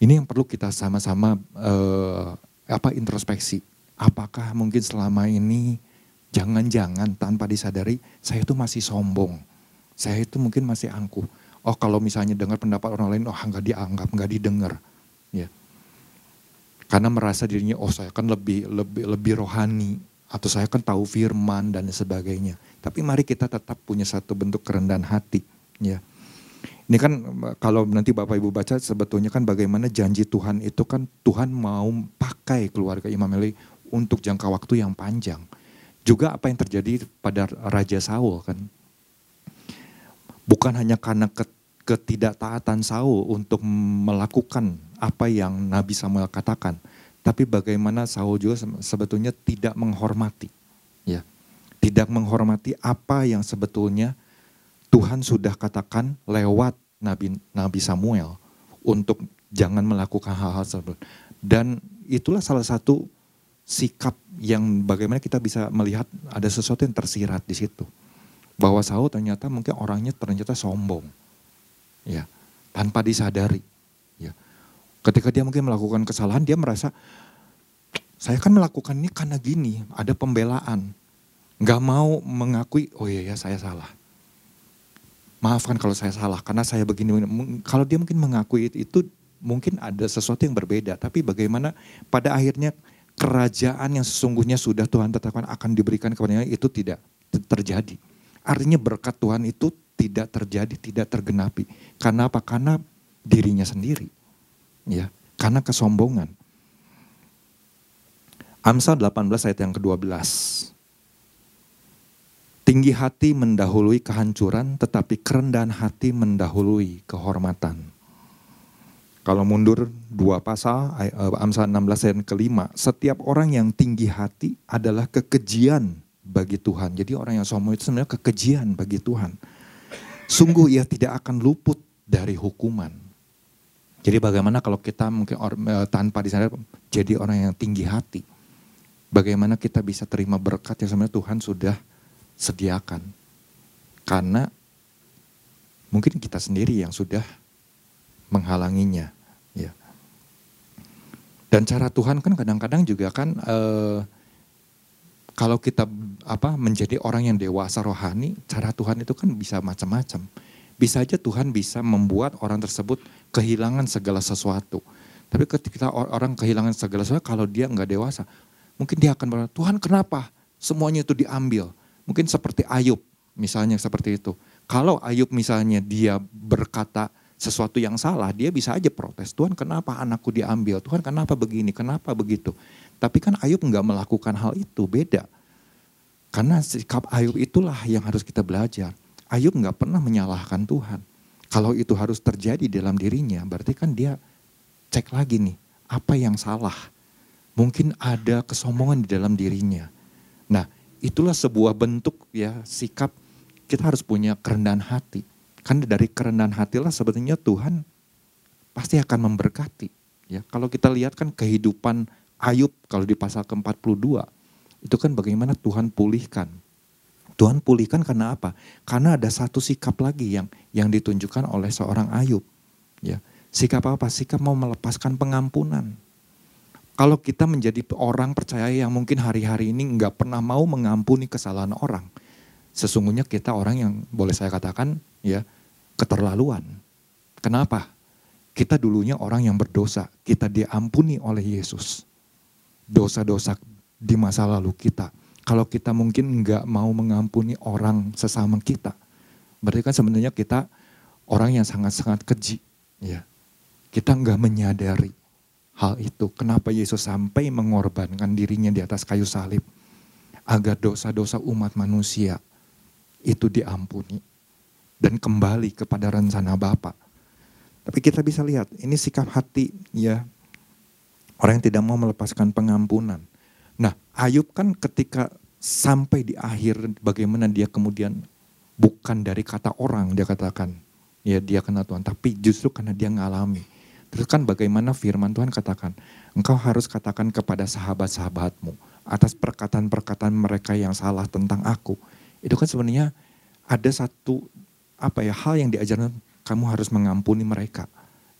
Ini 0.00 0.18
yang 0.18 0.26
perlu 0.26 0.48
kita 0.48 0.72
sama-sama 0.72 1.36
uh, 1.54 2.34
apa 2.64 2.96
introspeksi. 2.96 3.60
Apakah 3.94 4.56
mungkin 4.56 4.80
selama 4.80 5.28
ini 5.28 5.76
jangan-jangan 6.32 7.14
tanpa 7.14 7.44
disadari 7.44 8.00
saya 8.24 8.42
itu 8.42 8.56
masih 8.56 8.80
sombong, 8.80 9.36
saya 10.02 10.26
itu 10.26 10.42
mungkin 10.42 10.66
masih 10.66 10.90
angkuh. 10.90 11.22
Oh 11.62 11.78
kalau 11.78 12.02
misalnya 12.02 12.34
dengar 12.34 12.58
pendapat 12.58 12.98
orang 12.98 13.14
lain, 13.14 13.24
oh 13.30 13.38
nggak 13.38 13.62
dianggap, 13.62 14.08
nggak 14.10 14.30
didengar, 14.34 14.82
ya. 15.30 15.46
Karena 16.90 17.06
merasa 17.06 17.46
dirinya, 17.46 17.78
oh 17.78 17.86
saya 17.86 18.10
kan 18.10 18.26
lebih 18.26 18.66
lebih 18.66 19.06
lebih 19.06 19.32
rohani, 19.38 20.02
atau 20.26 20.50
saya 20.50 20.66
kan 20.66 20.82
tahu 20.82 21.06
firman 21.06 21.70
dan 21.70 21.86
sebagainya. 21.86 22.58
Tapi 22.82 22.98
mari 23.06 23.22
kita 23.22 23.46
tetap 23.46 23.78
punya 23.86 24.02
satu 24.02 24.34
bentuk 24.34 24.66
kerendahan 24.66 25.06
hati, 25.06 25.46
ya. 25.78 26.02
Ini 26.90 26.98
kan 26.98 27.12
kalau 27.62 27.86
nanti 27.86 28.10
Bapak 28.10 28.36
Ibu 28.36 28.50
baca 28.50 28.74
sebetulnya 28.76 29.30
kan 29.30 29.46
bagaimana 29.46 29.86
janji 29.86 30.26
Tuhan 30.26 30.60
itu 30.60 30.82
kan 30.82 31.06
Tuhan 31.22 31.48
mau 31.54 31.88
pakai 32.18 32.68
keluarga 32.74 33.06
Imam 33.06 33.30
Eli 33.38 33.54
untuk 33.88 34.18
jangka 34.18 34.50
waktu 34.50 34.82
yang 34.82 34.92
panjang. 34.92 35.40
Juga 36.02 36.34
apa 36.34 36.50
yang 36.50 36.58
terjadi 36.58 37.06
pada 37.22 37.46
Raja 37.70 38.02
Saul 38.02 38.42
kan. 38.42 38.58
Bukan 40.46 40.74
hanya 40.74 40.98
karena 40.98 41.30
ketidaktaatan 41.82 42.82
Saul 42.82 43.26
untuk 43.30 43.62
melakukan 44.06 44.78
apa 44.98 45.26
yang 45.26 45.70
Nabi 45.70 45.94
Samuel 45.94 46.30
katakan, 46.30 46.78
tapi 47.22 47.46
bagaimana 47.46 48.06
Saul 48.06 48.38
juga 48.42 48.58
sebetulnya 48.82 49.30
tidak 49.30 49.78
menghormati. 49.78 50.50
Ya. 51.06 51.22
Tidak 51.82 52.06
menghormati 52.10 52.78
apa 52.78 53.26
yang 53.26 53.42
sebetulnya 53.42 54.14
Tuhan 54.90 55.22
sudah 55.26 55.54
katakan 55.58 56.14
lewat 56.26 56.78
Nabi 57.02 57.34
Nabi 57.50 57.80
Samuel 57.82 58.38
untuk 58.82 59.22
jangan 59.50 59.82
melakukan 59.82 60.34
hal-hal 60.34 60.62
tersebut. 60.62 60.98
Dan 61.42 61.82
itulah 62.06 62.38
salah 62.38 62.62
satu 62.62 63.06
sikap 63.66 64.14
yang 64.38 64.82
bagaimana 64.86 65.22
kita 65.22 65.38
bisa 65.38 65.70
melihat 65.70 66.06
ada 66.30 66.46
sesuatu 66.46 66.82
yang 66.86 66.94
tersirat 66.94 67.42
di 67.46 67.54
situ. 67.54 67.86
Bahwa 68.60 68.80
Saul 68.84 69.08
ternyata 69.08 69.48
mungkin 69.52 69.76
orangnya 69.76 70.12
ternyata 70.16 70.52
sombong. 70.56 71.06
Ya, 72.02 72.26
tanpa 72.74 73.00
disadari. 73.04 73.62
Ketika 75.02 75.34
dia 75.34 75.42
mungkin 75.42 75.66
melakukan 75.66 76.06
kesalahan, 76.06 76.46
dia 76.46 76.54
merasa 76.54 76.94
saya 78.22 78.38
kan 78.38 78.54
melakukan 78.54 78.94
ini 78.94 79.10
karena 79.10 79.34
gini, 79.34 79.82
ada 79.98 80.14
pembelaan. 80.14 80.94
Nggak 81.58 81.80
mau 81.82 82.22
mengakui, 82.22 82.86
oh 82.94 83.10
iya 83.10 83.26
ya 83.26 83.34
saya 83.34 83.58
salah. 83.58 83.90
Maafkan 85.42 85.74
kalau 85.74 85.90
saya 85.90 86.14
salah, 86.14 86.38
karena 86.38 86.62
saya 86.62 86.86
begini. 86.86 87.18
Kalau 87.66 87.82
dia 87.82 87.98
mungkin 87.98 88.14
mengakui 88.14 88.70
itu, 88.70 89.02
mungkin 89.42 89.74
ada 89.82 90.06
sesuatu 90.06 90.46
yang 90.46 90.54
berbeda. 90.54 90.94
Tapi 90.94 91.18
bagaimana 91.26 91.74
pada 92.06 92.30
akhirnya 92.38 92.70
kerajaan 93.18 93.98
yang 93.98 94.06
sesungguhnya 94.06 94.54
sudah 94.54 94.86
Tuhan 94.86 95.10
tetapkan 95.10 95.50
akan 95.50 95.74
diberikan 95.74 96.14
kepadanya 96.14 96.46
itu 96.46 96.70
tidak 96.70 97.02
terjadi. 97.50 97.98
Artinya 98.42 98.78
berkat 98.78 99.14
Tuhan 99.18 99.46
itu 99.46 99.70
tidak 99.94 100.34
terjadi, 100.34 100.74
tidak 100.74 101.06
tergenapi. 101.10 101.66
Karena 102.02 102.26
apa? 102.26 102.42
Karena 102.42 102.78
dirinya 103.22 103.62
sendiri. 103.62 104.10
Ya, 104.82 105.14
karena 105.38 105.62
kesombongan. 105.62 106.26
Amsal 108.62 108.98
18 108.98 109.46
ayat 109.46 109.58
yang 109.58 109.74
ke-12. 109.74 110.10
Tinggi 112.62 112.94
hati 112.94 113.34
mendahului 113.34 113.98
kehancuran, 113.98 114.78
tetapi 114.78 115.18
kerendahan 115.18 115.74
hati 115.74 116.14
mendahului 116.14 117.02
kehormatan. 117.10 117.90
Kalau 119.22 119.46
mundur 119.46 119.86
dua 120.10 120.42
pasal, 120.42 120.94
eh, 120.98 121.14
Amsal 121.38 121.70
16 121.70 122.06
ayat 122.10 122.18
kelima, 122.26 122.66
setiap 122.74 123.22
orang 123.22 123.54
yang 123.54 123.68
tinggi 123.70 124.10
hati 124.10 124.58
adalah 124.66 125.06
kekejian 125.06 126.01
bagi 126.22 126.56
Tuhan. 126.56 126.94
Jadi 126.94 127.18
orang 127.18 127.42
yang 127.42 127.46
sombong 127.46 127.74
itu 127.74 127.90
sebenarnya 127.90 128.14
kekejian 128.14 128.78
bagi 128.78 129.02
Tuhan. 129.02 129.34
Sungguh 130.30 130.70
ia 130.70 130.86
tidak 130.86 131.20
akan 131.20 131.42
luput 131.42 131.76
dari 132.06 132.38
hukuman. 132.38 132.94
Jadi 134.02 134.18
bagaimana 134.18 134.58
kalau 134.58 134.78
kita 134.78 135.10
mungkin 135.10 135.36
eh, 135.66 135.86
tanpa 135.90 136.22
disadar 136.22 136.50
jadi 136.90 137.18
orang 137.18 137.50
yang 137.50 137.54
tinggi 137.54 137.86
hati. 137.86 138.22
Bagaimana 139.12 139.60
kita 139.60 139.84
bisa 139.84 140.08
terima 140.08 140.40
berkat 140.40 140.80
yang 140.80 140.88
sebenarnya 140.88 141.14
Tuhan 141.20 141.38
sudah 141.44 141.76
sediakan. 142.38 143.02
Karena 144.08 144.48
mungkin 145.92 146.16
kita 146.16 146.40
sendiri 146.40 146.80
yang 146.80 146.90
sudah 146.90 147.22
menghalanginya. 148.32 149.12
Ya. 149.52 149.76
Dan 151.52 151.68
cara 151.68 151.92
Tuhan 151.92 152.24
kan 152.24 152.32
kadang-kadang 152.32 152.88
juga 152.88 153.12
kan 153.12 153.36
eh, 153.44 154.00
kalau 155.32 155.56
kita 155.56 155.88
apa 156.28 156.54
menjadi 156.54 157.00
orang 157.02 157.32
yang 157.32 157.36
dewasa 157.40 157.80
rohani, 157.80 158.36
cara 158.46 158.70
Tuhan 158.70 159.00
itu 159.02 159.12
kan 159.16 159.32
bisa 159.36 159.58
macam-macam. 159.64 160.28
Bisa 160.76 161.04
aja 161.04 161.16
Tuhan 161.16 161.54
bisa 161.54 161.80
membuat 161.84 162.36
orang 162.42 162.58
tersebut 162.58 162.98
kehilangan 163.30 163.86
segala 163.86 164.18
sesuatu. 164.18 164.82
Tapi 165.32 165.48
ketika 165.48 165.88
orang 165.88 166.36
kehilangan 166.36 166.76
segala 166.76 167.06
sesuatu, 167.06 167.24
kalau 167.24 167.48
dia 167.48 167.64
nggak 167.64 167.88
dewasa, 167.88 168.28
Mungkin 168.80 168.96
dia 168.98 169.12
akan 169.14 169.26
berkata, 169.28 169.52
Tuhan 169.52 169.76
kenapa 169.78 170.32
semuanya 170.56 171.04
itu 171.04 171.14
diambil? 171.14 171.70
Mungkin 172.08 172.26
seperti 172.26 172.64
Ayub, 172.66 172.98
misalnya 173.36 173.76
seperti 173.78 174.18
itu. 174.18 174.34
Kalau 174.66 174.98
Ayub 174.98 175.30
misalnya 175.30 175.78
dia 175.78 176.18
berkata 176.18 177.12
sesuatu 177.42 177.82
yang 177.82 177.98
salah, 177.98 178.30
dia 178.30 178.54
bisa 178.54 178.78
aja 178.78 178.86
protes. 178.86 179.34
Tuhan 179.34 179.58
kenapa 179.58 179.98
anakku 179.98 180.30
diambil? 180.30 180.78
Tuhan 180.78 181.02
kenapa 181.02 181.34
begini? 181.34 181.74
Kenapa 181.74 182.14
begitu? 182.14 182.54
Tapi 183.02 183.18
kan 183.18 183.34
Ayub 183.42 183.58
nggak 183.58 183.82
melakukan 183.82 184.38
hal 184.38 184.54
itu, 184.54 184.86
beda. 184.86 185.26
Karena 186.30 186.62
sikap 186.62 187.10
Ayub 187.10 187.34
itulah 187.34 187.76
yang 187.84 188.06
harus 188.06 188.22
kita 188.22 188.46
belajar. 188.46 188.94
Ayub 189.26 189.52
nggak 189.58 189.74
pernah 189.74 189.98
menyalahkan 189.98 190.62
Tuhan. 190.62 191.02
Kalau 191.50 191.74
itu 191.74 191.92
harus 191.98 192.22
terjadi 192.22 192.64
dalam 192.70 192.94
dirinya, 192.94 193.42
berarti 193.42 193.74
kan 193.74 193.92
dia 193.92 194.16
cek 194.94 195.12
lagi 195.12 195.36
nih, 195.42 195.58
apa 195.90 196.16
yang 196.16 196.38
salah 196.38 196.72
Mungkin 197.52 197.92
ada 198.00 198.40
kesombongan 198.40 199.04
di 199.04 199.08
dalam 199.12 199.36
dirinya. 199.36 199.92
Nah, 200.48 200.64
itulah 201.04 201.36
sebuah 201.36 201.76
bentuk 201.76 202.24
ya 202.32 202.64
sikap 202.64 203.12
kita 203.68 203.92
harus 203.92 204.00
punya 204.00 204.32
kerendahan 204.40 204.80
hati. 204.80 205.24
Kan 205.62 205.82
dari 205.82 206.10
kerendahan 206.10 206.54
hatilah 206.54 206.90
sebetulnya 206.90 207.38
Tuhan 207.38 207.86
pasti 208.74 208.98
akan 208.98 209.32
memberkati. 209.32 209.88
Ya, 210.32 210.40
kalau 210.48 210.66
kita 210.72 210.88
lihat 210.88 211.14
kan 211.14 211.30
kehidupan 211.30 212.08
Ayub 212.42 212.74
kalau 212.90 213.06
di 213.06 213.14
pasal 213.14 213.46
ke-42 213.46 214.26
itu 214.82 214.96
kan 214.98 215.14
bagaimana 215.14 215.54
Tuhan 215.54 215.94
pulihkan. 215.94 216.50
Tuhan 217.38 217.62
pulihkan 217.62 218.02
karena 218.02 218.34
apa? 218.34 218.52
Karena 218.82 219.14
ada 219.14 219.30
satu 219.30 219.62
sikap 219.62 219.94
lagi 220.02 220.34
yang 220.34 220.50
yang 220.74 220.90
ditunjukkan 220.90 221.46
oleh 221.46 221.70
seorang 221.70 222.10
Ayub. 222.10 222.42
Ya, 222.98 223.22
sikap 223.54 223.86
apa? 223.86 224.10
Sikap 224.10 224.42
mau 224.42 224.58
melepaskan 224.58 225.14
pengampunan. 225.14 225.94
Kalau 226.92 227.16
kita 227.16 227.48
menjadi 227.48 227.80
orang 227.96 228.36
percaya 228.36 228.68
yang 228.68 228.92
mungkin 228.92 229.16
hari-hari 229.16 229.72
ini 229.72 229.96
nggak 229.96 230.20
pernah 230.20 230.44
mau 230.44 230.62
mengampuni 230.68 231.24
kesalahan 231.24 231.72
orang, 231.72 232.04
sesungguhnya 232.72 233.28
kita 233.28 233.52
orang 233.52 233.76
yang 233.78 233.92
boleh 234.08 234.32
saya 234.32 234.48
katakan 234.48 234.96
ya 235.20 235.44
keterlaluan. 235.96 236.64
Kenapa? 237.38 237.92
Kita 238.52 238.76
dulunya 238.76 239.16
orang 239.16 239.48
yang 239.48 239.56
berdosa, 239.56 240.12
kita 240.24 240.48
diampuni 240.48 241.16
oleh 241.16 241.56
Yesus. 241.56 242.04
Dosa-dosa 242.84 243.56
di 243.96 244.16
masa 244.18 244.44
lalu 244.44 244.76
kita. 244.76 245.08
Kalau 245.42 245.64
kita 245.64 245.96
mungkin 245.96 246.44
nggak 246.44 246.68
mau 246.68 246.88
mengampuni 246.92 247.56
orang 247.64 248.12
sesama 248.12 248.60
kita, 248.60 248.92
berarti 249.64 249.80
kan 249.80 249.94
sebenarnya 249.96 250.30
kita 250.30 250.68
orang 251.24 251.56
yang 251.56 251.66
sangat-sangat 251.66 252.22
keji. 252.28 252.60
Ya, 253.02 253.24
kita 253.90 254.14
nggak 254.14 254.38
menyadari 254.38 255.10
hal 255.80 255.98
itu. 255.98 256.30
Kenapa 256.36 256.70
Yesus 256.70 257.08
sampai 257.08 257.48
mengorbankan 257.48 258.36
dirinya 258.36 258.70
di 258.70 258.84
atas 258.84 259.02
kayu 259.02 259.24
salib. 259.26 259.64
Agar 260.42 260.74
dosa-dosa 260.74 261.38
umat 261.38 261.78
manusia 261.78 262.42
itu 263.22 263.48
diampuni. 263.48 264.20
Dan 265.02 265.18
kembali 265.18 265.74
kepada 265.74 266.14
rencana 266.14 266.54
Bapa. 266.54 266.94
Tapi 267.82 267.98
kita 267.98 268.22
bisa 268.22 268.46
lihat, 268.46 268.70
ini 268.78 268.94
sikap 268.94 269.26
hati 269.34 269.74
ya. 269.90 270.22
Orang 271.42 271.58
yang 271.58 271.66
tidak 271.66 271.82
mau 271.82 271.98
melepaskan 271.98 272.54
pengampunan. 272.54 273.18
Nah 273.74 273.98
Ayub 274.14 274.46
kan 274.54 274.70
ketika 274.78 275.26
sampai 275.58 276.22
di 276.22 276.38
akhir 276.38 277.02
bagaimana 277.02 277.50
dia 277.50 277.66
kemudian 277.66 278.22
bukan 278.78 279.26
dari 279.26 279.42
kata 279.42 279.74
orang 279.82 280.14
dia 280.14 280.22
katakan. 280.22 280.78
Ya 281.26 281.38
dia 281.42 281.62
kena 281.62 281.82
Tuhan, 281.86 282.02
tapi 282.02 282.34
justru 282.34 282.70
karena 282.70 282.90
dia 282.94 283.06
ngalami 283.06 283.62
Terus 284.12 284.28
kan 284.28 284.44
bagaimana 284.44 284.92
firman 284.92 285.32
Tuhan 285.32 285.48
katakan, 285.48 285.96
engkau 286.36 286.52
harus 286.52 286.84
katakan 286.84 287.32
kepada 287.32 287.64
sahabat-sahabatmu 287.64 288.76
atas 289.08 289.32
perkataan-perkataan 289.32 290.36
mereka 290.36 290.76
yang 290.76 290.92
salah 290.92 291.24
tentang 291.24 291.64
aku. 291.64 291.96
Itu 292.42 292.58
kan 292.58 292.66
sebenarnya 292.66 293.14
ada 293.64 293.90
satu 293.94 294.44
apa 294.98 295.22
ya 295.22 295.34
hal 295.34 295.58
yang 295.58 295.70
diajarkan 295.70 296.12
kamu 296.42 296.64
harus 296.68 296.90
mengampuni 296.90 297.46
mereka. 297.46 297.86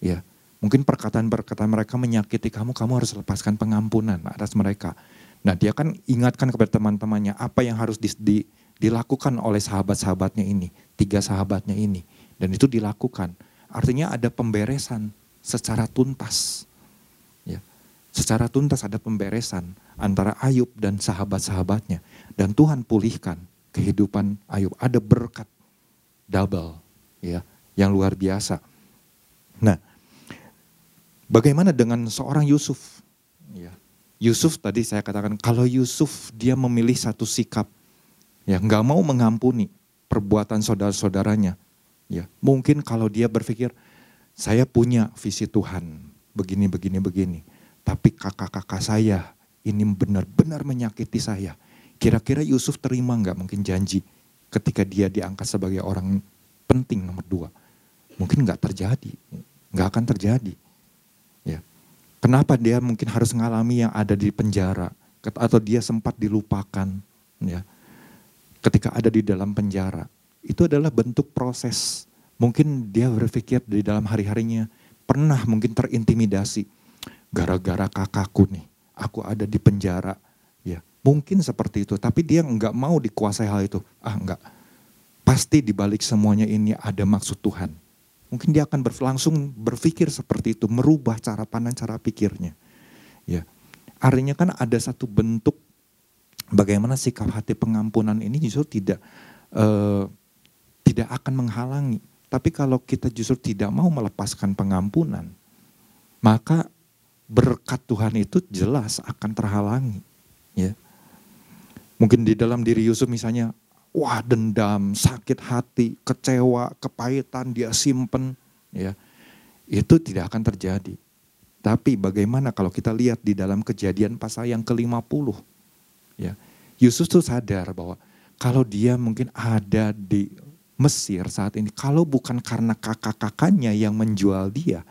Ya, 0.03 0.27
mungkin 0.59 0.83
perkataan-perkataan 0.83 1.71
mereka 1.71 1.95
menyakiti 1.95 2.51
kamu, 2.51 2.75
kamu 2.75 3.03
harus 3.03 3.15
lepaskan 3.15 3.55
pengampunan 3.55 4.19
atas 4.27 4.59
mereka. 4.59 4.99
Nah, 5.43 5.59
dia 5.59 5.75
kan 5.75 5.95
ingatkan 6.07 6.51
kepada 6.51 6.79
teman-temannya 6.79 7.35
apa 7.35 7.67
yang 7.67 7.79
harus 7.79 7.99
di, 7.99 8.11
di, 8.19 8.37
dilakukan 8.79 9.39
oleh 9.43 9.59
sahabat-sahabatnya 9.59 10.47
ini, 10.47 10.71
tiga 10.95 11.19
sahabatnya 11.19 11.75
ini. 11.75 12.03
Dan 12.39 12.55
itu 12.55 12.67
dilakukan. 12.67 13.35
Artinya 13.71 14.11
ada 14.15 14.31
pemberesan 14.31 15.15
secara 15.43 15.87
tuntas. 15.91 16.67
Ya. 17.43 17.59
Secara 18.15 18.47
tuntas 18.47 18.87
ada 18.87 18.99
pemberesan 19.03 19.75
antara 19.99 20.39
Ayub 20.39 20.71
dan 20.79 20.99
sahabat-sahabatnya. 20.99 22.03
Dan 22.39 22.55
Tuhan 22.55 22.87
pulihkan 22.87 23.39
kehidupan 23.73 24.39
Ayub. 24.47 24.77
Ada 24.79 25.01
berkat 25.01 25.49
double 26.29 26.79
ya 27.25 27.41
yang 27.75 27.91
luar 27.91 28.13
biasa. 28.13 28.61
Nah, 29.59 29.81
bagaimana 31.27 31.73
dengan 31.73 32.05
seorang 32.07 32.45
Yusuf? 32.45 33.01
Ya. 33.57 33.73
Yusuf 34.23 34.61
tadi 34.61 34.87
saya 34.87 35.03
katakan 35.03 35.35
kalau 35.35 35.67
Yusuf 35.67 36.31
dia 36.37 36.55
memilih 36.55 36.95
satu 36.95 37.27
sikap 37.27 37.67
ya 38.47 38.63
nggak 38.63 38.85
mau 38.87 39.01
mengampuni 39.03 39.67
perbuatan 40.07 40.61
saudara-saudaranya. 40.61 41.57
Ya, 42.13 42.29
mungkin 42.45 42.85
kalau 42.85 43.09
dia 43.09 43.25
berpikir 43.25 43.73
saya 44.37 44.69
punya 44.69 45.09
visi 45.17 45.49
Tuhan, 45.49 46.13
begini, 46.37 46.69
begini, 46.69 47.01
begini. 47.01 47.41
Tapi 47.81 48.13
kakak-kakak 48.13 48.85
saya 48.85 49.33
ini 49.65 49.81
benar-benar 49.89 50.61
menyakiti 50.69 51.17
saya. 51.17 51.57
Kira-kira 52.03 52.43
Yusuf 52.43 52.83
terima 52.83 53.15
nggak 53.15 53.39
mungkin 53.39 53.63
janji 53.63 54.03
ketika 54.51 54.83
dia 54.83 55.07
diangkat 55.07 55.47
sebagai 55.47 55.79
orang 55.87 56.19
penting 56.67 57.07
nomor 57.07 57.23
dua? 57.23 57.49
Mungkin 58.19 58.43
nggak 58.43 58.59
terjadi, 58.59 59.15
nggak 59.71 59.87
akan 59.87 60.05
terjadi. 60.11 60.55
Ya. 61.47 61.63
Kenapa 62.19 62.59
dia 62.59 62.83
mungkin 62.83 63.07
harus 63.07 63.31
mengalami 63.31 63.87
yang 63.87 63.95
ada 63.95 64.19
di 64.19 64.35
penjara 64.35 64.91
atau 65.23 65.63
dia 65.63 65.79
sempat 65.79 66.19
dilupakan, 66.19 66.91
ya, 67.39 67.63
ketika 68.59 68.91
ada 68.91 69.07
di 69.07 69.23
dalam 69.23 69.55
penjara? 69.55 70.11
Itu 70.43 70.67
adalah 70.67 70.91
bentuk 70.91 71.31
proses 71.31 72.11
Mungkin 72.43 72.91
dia 72.91 73.07
berpikir 73.07 73.63
di 73.63 73.87
dalam 73.87 74.03
hari-harinya 74.03 74.67
pernah 75.07 75.39
mungkin 75.47 75.79
terintimidasi. 75.79 76.67
Gara-gara 77.31 77.87
kakakku 77.87 78.51
nih, 78.51 78.67
aku 78.99 79.23
ada 79.23 79.47
di 79.47 79.63
penjara. 79.63 80.19
Mungkin 81.03 81.43
seperti 81.43 81.83
itu, 81.83 81.99
tapi 81.99 82.23
dia 82.23 82.47
nggak 82.47 82.71
mau 82.71 82.95
dikuasai 83.03 83.51
hal 83.51 83.67
itu. 83.67 83.83
Ah 83.99 84.15
enggak, 84.15 84.39
pasti 85.27 85.59
dibalik 85.59 85.99
semuanya 85.99 86.47
ini 86.47 86.79
ada 86.79 87.03
maksud 87.03 87.43
Tuhan. 87.43 87.75
Mungkin 88.31 88.55
dia 88.55 88.65
akan 88.65 88.81
berlangsung 88.81 89.51
berpikir 89.53 90.09
seperti 90.09 90.55
itu, 90.57 90.71
merubah 90.71 91.19
cara 91.19 91.43
pandang, 91.45 91.75
cara 91.75 91.99
pikirnya. 91.99 92.55
Ya, 93.27 93.43
artinya 93.99 94.33
kan 94.33 94.55
ada 94.55 94.79
satu 94.79 95.05
bentuk 95.11 95.59
bagaimana 96.55 96.95
sikap 96.95 97.29
hati 97.35 97.59
pengampunan 97.59 98.23
ini 98.23 98.39
justru 98.39 98.81
tidak 98.81 99.03
uh, 99.53 100.07
tidak 100.87 101.09
akan 101.11 101.45
menghalangi. 101.45 102.01
Tapi 102.33 102.49
kalau 102.49 102.81
kita 102.81 103.13
justru 103.13 103.53
tidak 103.53 103.69
mau 103.69 103.93
melepaskan 103.93 104.57
pengampunan, 104.57 105.29
maka 106.25 106.71
berkat 107.29 107.81
Tuhan 107.85 108.17
itu 108.17 108.41
jelas 108.49 109.01
akan 109.05 109.31
terhalangi. 109.37 110.01
Ya. 110.57 110.73
Mungkin 112.03 112.27
di 112.27 112.35
dalam 112.35 112.67
diri 112.67 112.83
Yusuf 112.83 113.07
misalnya, 113.07 113.55
wah 113.95 114.19
dendam, 114.27 114.91
sakit 114.91 115.39
hati, 115.39 115.95
kecewa, 116.03 116.75
kepahitan 116.83 117.55
dia 117.55 117.71
simpen, 117.71 118.35
ya. 118.75 118.99
Itu 119.71 120.03
tidak 120.03 120.35
akan 120.35 120.43
terjadi. 120.43 120.99
Tapi 121.63 121.95
bagaimana 121.95 122.51
kalau 122.51 122.75
kita 122.75 122.91
lihat 122.91 123.23
di 123.23 123.39
dalam 123.39 123.63
kejadian 123.63 124.19
pasal 124.19 124.51
yang 124.51 124.67
ke-50, 124.67 125.31
ya. 126.19 126.35
Yusuf 126.83 127.07
tuh 127.07 127.23
sadar 127.23 127.71
bahwa 127.71 127.95
kalau 128.35 128.67
dia 128.67 128.99
mungkin 128.99 129.31
ada 129.31 129.95
di 129.95 130.27
Mesir 130.75 131.31
saat 131.31 131.55
ini, 131.55 131.71
kalau 131.71 132.03
bukan 132.03 132.43
karena 132.43 132.75
kakak-kakaknya 132.75 133.71
yang 133.71 133.95
menjual 133.95 134.51
dia, 134.51 134.83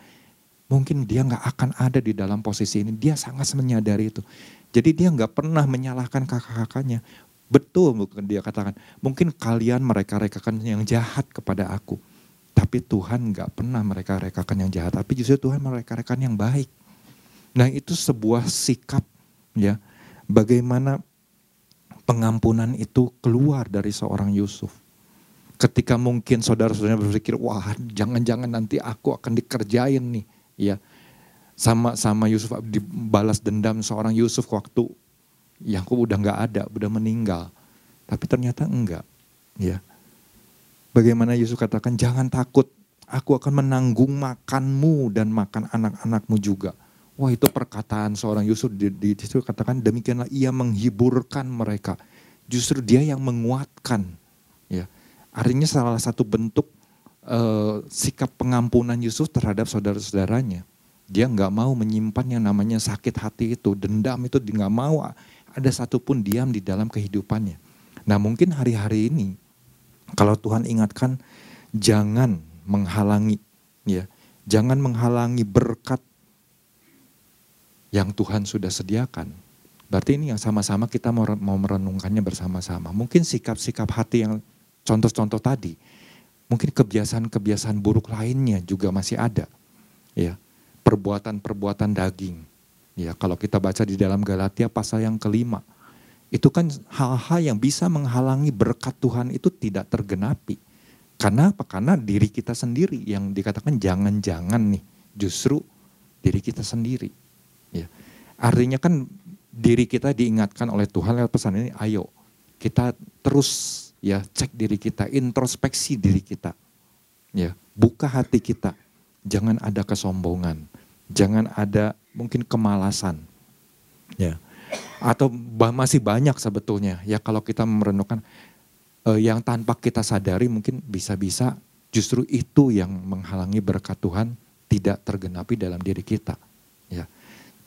mungkin 0.72 1.04
dia 1.04 1.28
nggak 1.28 1.44
akan 1.44 1.76
ada 1.76 2.00
di 2.00 2.16
dalam 2.16 2.40
posisi 2.40 2.80
ini. 2.80 2.96
Dia 2.96 3.20
sangat 3.20 3.52
menyadari 3.60 4.08
itu. 4.08 4.24
Jadi 4.72 4.90
dia 4.96 5.08
nggak 5.12 5.36
pernah 5.36 5.68
menyalahkan 5.68 6.24
kakak-kakaknya. 6.24 7.04
Betul 7.52 7.92
mungkin 8.00 8.24
dia 8.24 8.40
katakan, 8.40 8.72
mungkin 9.04 9.36
kalian 9.36 9.84
mereka-rekakan 9.84 10.64
yang 10.64 10.88
jahat 10.88 11.28
kepada 11.28 11.68
aku. 11.76 12.00
Tapi 12.56 12.80
Tuhan 12.80 13.36
nggak 13.36 13.60
pernah 13.60 13.84
mereka-rekakan 13.84 14.68
yang 14.68 14.72
jahat, 14.72 14.96
tapi 14.96 15.20
justru 15.20 15.52
Tuhan 15.52 15.60
mereka-rekakan 15.60 16.32
yang 16.32 16.36
baik. 16.40 16.72
Nah 17.52 17.68
itu 17.68 17.92
sebuah 17.92 18.48
sikap 18.48 19.04
ya, 19.60 19.76
bagaimana 20.32 21.04
pengampunan 22.08 22.72
itu 22.80 23.12
keluar 23.20 23.68
dari 23.68 23.92
seorang 23.92 24.32
Yusuf. 24.32 24.72
Ketika 25.60 26.00
mungkin 26.00 26.40
saudara-saudaranya 26.40 27.04
berpikir, 27.04 27.36
wah 27.36 27.76
jangan-jangan 27.76 28.48
nanti 28.48 28.80
aku 28.80 29.14
akan 29.20 29.36
dikerjain 29.36 30.02
nih. 30.02 30.26
ya 30.60 30.76
sama 31.62 31.94
sama 31.94 32.26
Yusuf 32.26 32.58
dibalas 32.66 33.38
dendam 33.38 33.86
seorang 33.86 34.18
Yusuf 34.18 34.50
waktu 34.50 34.90
Yakub 35.62 36.10
udah 36.10 36.18
nggak 36.18 36.40
ada, 36.50 36.64
udah 36.74 36.90
meninggal. 36.90 37.54
Tapi 38.10 38.26
ternyata 38.26 38.66
enggak, 38.66 39.06
ya. 39.62 39.78
Bagaimana 40.90 41.38
Yusuf 41.38 41.62
katakan, 41.62 41.94
jangan 41.94 42.34
takut, 42.34 42.66
aku 43.06 43.38
akan 43.38 43.62
menanggung 43.62 44.10
makanmu 44.10 45.14
dan 45.14 45.30
makan 45.30 45.70
anak-anakmu 45.70 46.36
juga. 46.42 46.74
Wah 47.14 47.30
itu 47.30 47.46
perkataan 47.46 48.18
seorang 48.18 48.42
Yusuf 48.50 48.74
di, 48.74 48.90
di, 48.90 49.14
di 49.14 49.24
situ 49.24 49.46
katakan 49.46 49.86
demikianlah 49.86 50.28
ia 50.34 50.50
menghiburkan 50.50 51.46
mereka. 51.46 51.94
Justru 52.50 52.82
dia 52.82 53.06
yang 53.06 53.22
menguatkan. 53.22 54.04
Ya, 54.66 54.90
artinya 55.30 55.70
salah 55.70 56.02
satu 56.02 56.26
bentuk 56.26 56.66
uh, 57.30 57.86
sikap 57.86 58.34
pengampunan 58.34 58.98
Yusuf 58.98 59.30
terhadap 59.30 59.70
saudara-saudaranya 59.70 60.66
dia 61.12 61.28
nggak 61.28 61.52
mau 61.52 61.76
menyimpan 61.76 62.40
yang 62.40 62.44
namanya 62.48 62.80
sakit 62.80 63.20
hati 63.20 63.60
itu, 63.60 63.76
dendam 63.76 64.24
itu 64.24 64.40
nggak 64.40 64.72
mau 64.72 65.04
ada 65.52 65.70
satupun 65.70 66.24
diam 66.24 66.56
di 66.56 66.64
dalam 66.64 66.88
kehidupannya. 66.88 67.60
Nah 68.08 68.16
mungkin 68.16 68.56
hari-hari 68.56 69.12
ini 69.12 69.36
kalau 70.16 70.40
Tuhan 70.40 70.64
ingatkan 70.64 71.20
jangan 71.76 72.40
menghalangi 72.64 73.44
ya, 73.84 74.08
jangan 74.48 74.80
menghalangi 74.80 75.44
berkat 75.44 76.00
yang 77.92 78.16
Tuhan 78.16 78.48
sudah 78.48 78.72
sediakan. 78.72 79.36
Berarti 79.92 80.16
ini 80.16 80.32
yang 80.32 80.40
sama-sama 80.40 80.88
kita 80.88 81.12
mau, 81.12 81.28
mau 81.36 81.60
merenungkannya 81.60 82.24
bersama-sama. 82.24 82.96
Mungkin 82.96 83.28
sikap-sikap 83.28 83.92
hati 83.92 84.24
yang 84.24 84.40
contoh-contoh 84.88 85.44
tadi, 85.44 85.76
mungkin 86.48 86.72
kebiasaan-kebiasaan 86.72 87.76
buruk 87.84 88.08
lainnya 88.08 88.64
juga 88.64 88.88
masih 88.96 89.20
ada. 89.20 89.52
Ya, 90.16 90.40
perbuatan-perbuatan 90.92 91.96
daging. 91.96 92.44
Ya, 93.00 93.16
kalau 93.16 93.40
kita 93.40 93.56
baca 93.64 93.88
di 93.88 93.96
dalam 93.96 94.20
Galatia 94.20 94.68
pasal 94.68 95.08
yang 95.08 95.16
kelima, 95.16 95.64
itu 96.28 96.52
kan 96.52 96.68
hal-hal 96.92 97.40
yang 97.40 97.56
bisa 97.56 97.88
menghalangi 97.88 98.52
berkat 98.52 98.92
Tuhan 99.00 99.32
itu 99.32 99.48
tidak 99.48 99.88
tergenapi. 99.88 100.60
Karena 101.16 101.56
apa? 101.56 101.64
Karena 101.64 101.96
diri 101.96 102.28
kita 102.28 102.52
sendiri 102.52 103.00
yang 103.08 103.32
dikatakan 103.32 103.80
jangan-jangan 103.80 104.60
nih, 104.76 104.84
justru 105.16 105.64
diri 106.20 106.44
kita 106.44 106.60
sendiri. 106.60 107.08
Ya. 107.72 107.88
Artinya 108.36 108.76
kan 108.76 109.08
diri 109.48 109.88
kita 109.88 110.12
diingatkan 110.12 110.68
oleh 110.68 110.92
Tuhan 110.92 111.16
lewat 111.16 111.32
pesan 111.32 111.56
ini, 111.56 111.72
ayo 111.80 112.12
kita 112.60 112.92
terus 113.24 113.50
ya 114.04 114.20
cek 114.20 114.52
diri 114.52 114.76
kita, 114.76 115.08
introspeksi 115.08 115.96
diri 115.96 116.20
kita. 116.20 116.52
Ya, 117.32 117.56
buka 117.72 118.12
hati 118.12 118.44
kita. 118.44 118.76
Jangan 119.24 119.62
ada 119.62 119.86
kesombongan 119.86 120.68
jangan 121.12 121.52
ada 121.56 121.94
mungkin 122.16 122.44
kemalasan. 122.44 123.24
Ya. 124.20 124.40
Atau 125.02 125.32
masih 125.74 126.00
banyak 126.00 126.38
sebetulnya 126.38 127.02
ya 127.04 127.18
kalau 127.18 127.42
kita 127.44 127.68
merenungkan 127.68 128.24
eh, 129.08 129.20
yang 129.20 129.44
tanpa 129.44 129.76
kita 129.76 130.06
sadari 130.06 130.48
mungkin 130.48 130.80
bisa-bisa 130.86 131.58
justru 131.92 132.24
itu 132.32 132.72
yang 132.72 132.90
menghalangi 132.90 133.60
berkat 133.60 134.00
Tuhan 134.00 134.38
tidak 134.72 135.04
tergenapi 135.04 135.60
dalam 135.60 135.84
diri 135.84 136.02
kita. 136.02 136.40
Ya. 136.88 137.08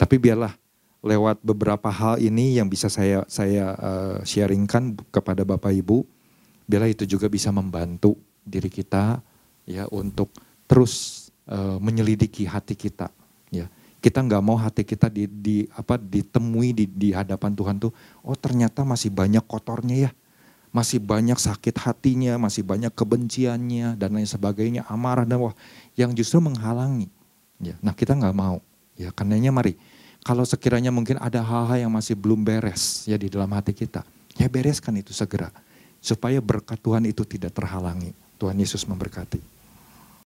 Tapi 0.00 0.16
biarlah 0.16 0.56
lewat 1.04 1.44
beberapa 1.44 1.92
hal 1.92 2.16
ini 2.16 2.56
yang 2.56 2.64
bisa 2.72 2.88
saya 2.88 3.28
saya 3.28 3.76
uh, 3.76 4.16
sharingkan 4.24 4.96
kepada 5.12 5.44
Bapak 5.44 5.68
Ibu, 5.76 6.00
biarlah 6.64 6.88
itu 6.88 7.04
juga 7.04 7.28
bisa 7.28 7.52
membantu 7.52 8.16
diri 8.40 8.72
kita 8.72 9.20
ya 9.68 9.84
untuk 9.92 10.32
terus 10.64 11.28
uh, 11.44 11.76
menyelidiki 11.76 12.48
hati 12.48 12.72
kita 12.72 13.12
kita 14.04 14.20
nggak 14.20 14.44
mau 14.44 14.60
hati 14.60 14.84
kita 14.84 15.08
di, 15.08 15.24
di 15.24 15.56
apa 15.72 15.96
ditemui 15.96 16.76
di, 16.76 16.84
di 16.84 17.16
hadapan 17.16 17.56
Tuhan 17.56 17.80
tuh, 17.80 17.88
oh 18.20 18.36
ternyata 18.36 18.84
masih 18.84 19.08
banyak 19.08 19.40
kotornya 19.48 19.96
ya, 19.96 20.10
masih 20.76 21.00
banyak 21.00 21.40
sakit 21.40 21.72
hatinya, 21.80 22.36
masih 22.36 22.68
banyak 22.68 22.92
kebenciannya 22.92 23.96
dan 23.96 24.12
lain 24.12 24.28
sebagainya, 24.28 24.84
amarah 24.92 25.24
dan 25.24 25.40
wah, 25.40 25.56
yang 25.96 26.12
justru 26.12 26.36
menghalangi. 26.44 27.08
Ya, 27.56 27.80
nah 27.80 27.96
kita 27.96 28.12
nggak 28.12 28.36
mau. 28.36 28.60
Ya, 29.00 29.08
karenanya 29.08 29.56
mari, 29.56 29.80
kalau 30.20 30.44
sekiranya 30.44 30.92
mungkin 30.92 31.16
ada 31.16 31.40
hal-hal 31.40 31.88
yang 31.88 31.92
masih 31.96 32.12
belum 32.12 32.44
beres 32.44 33.08
ya 33.08 33.16
di 33.16 33.32
dalam 33.32 33.48
hati 33.56 33.72
kita, 33.72 34.04
ya 34.36 34.52
bereskan 34.52 35.00
itu 35.00 35.16
segera 35.16 35.48
supaya 36.04 36.44
berkat 36.44 36.76
Tuhan 36.76 37.08
itu 37.08 37.24
tidak 37.24 37.56
terhalangi. 37.56 38.12
Tuhan 38.36 38.60
Yesus 38.60 38.84
memberkati. 38.84 39.53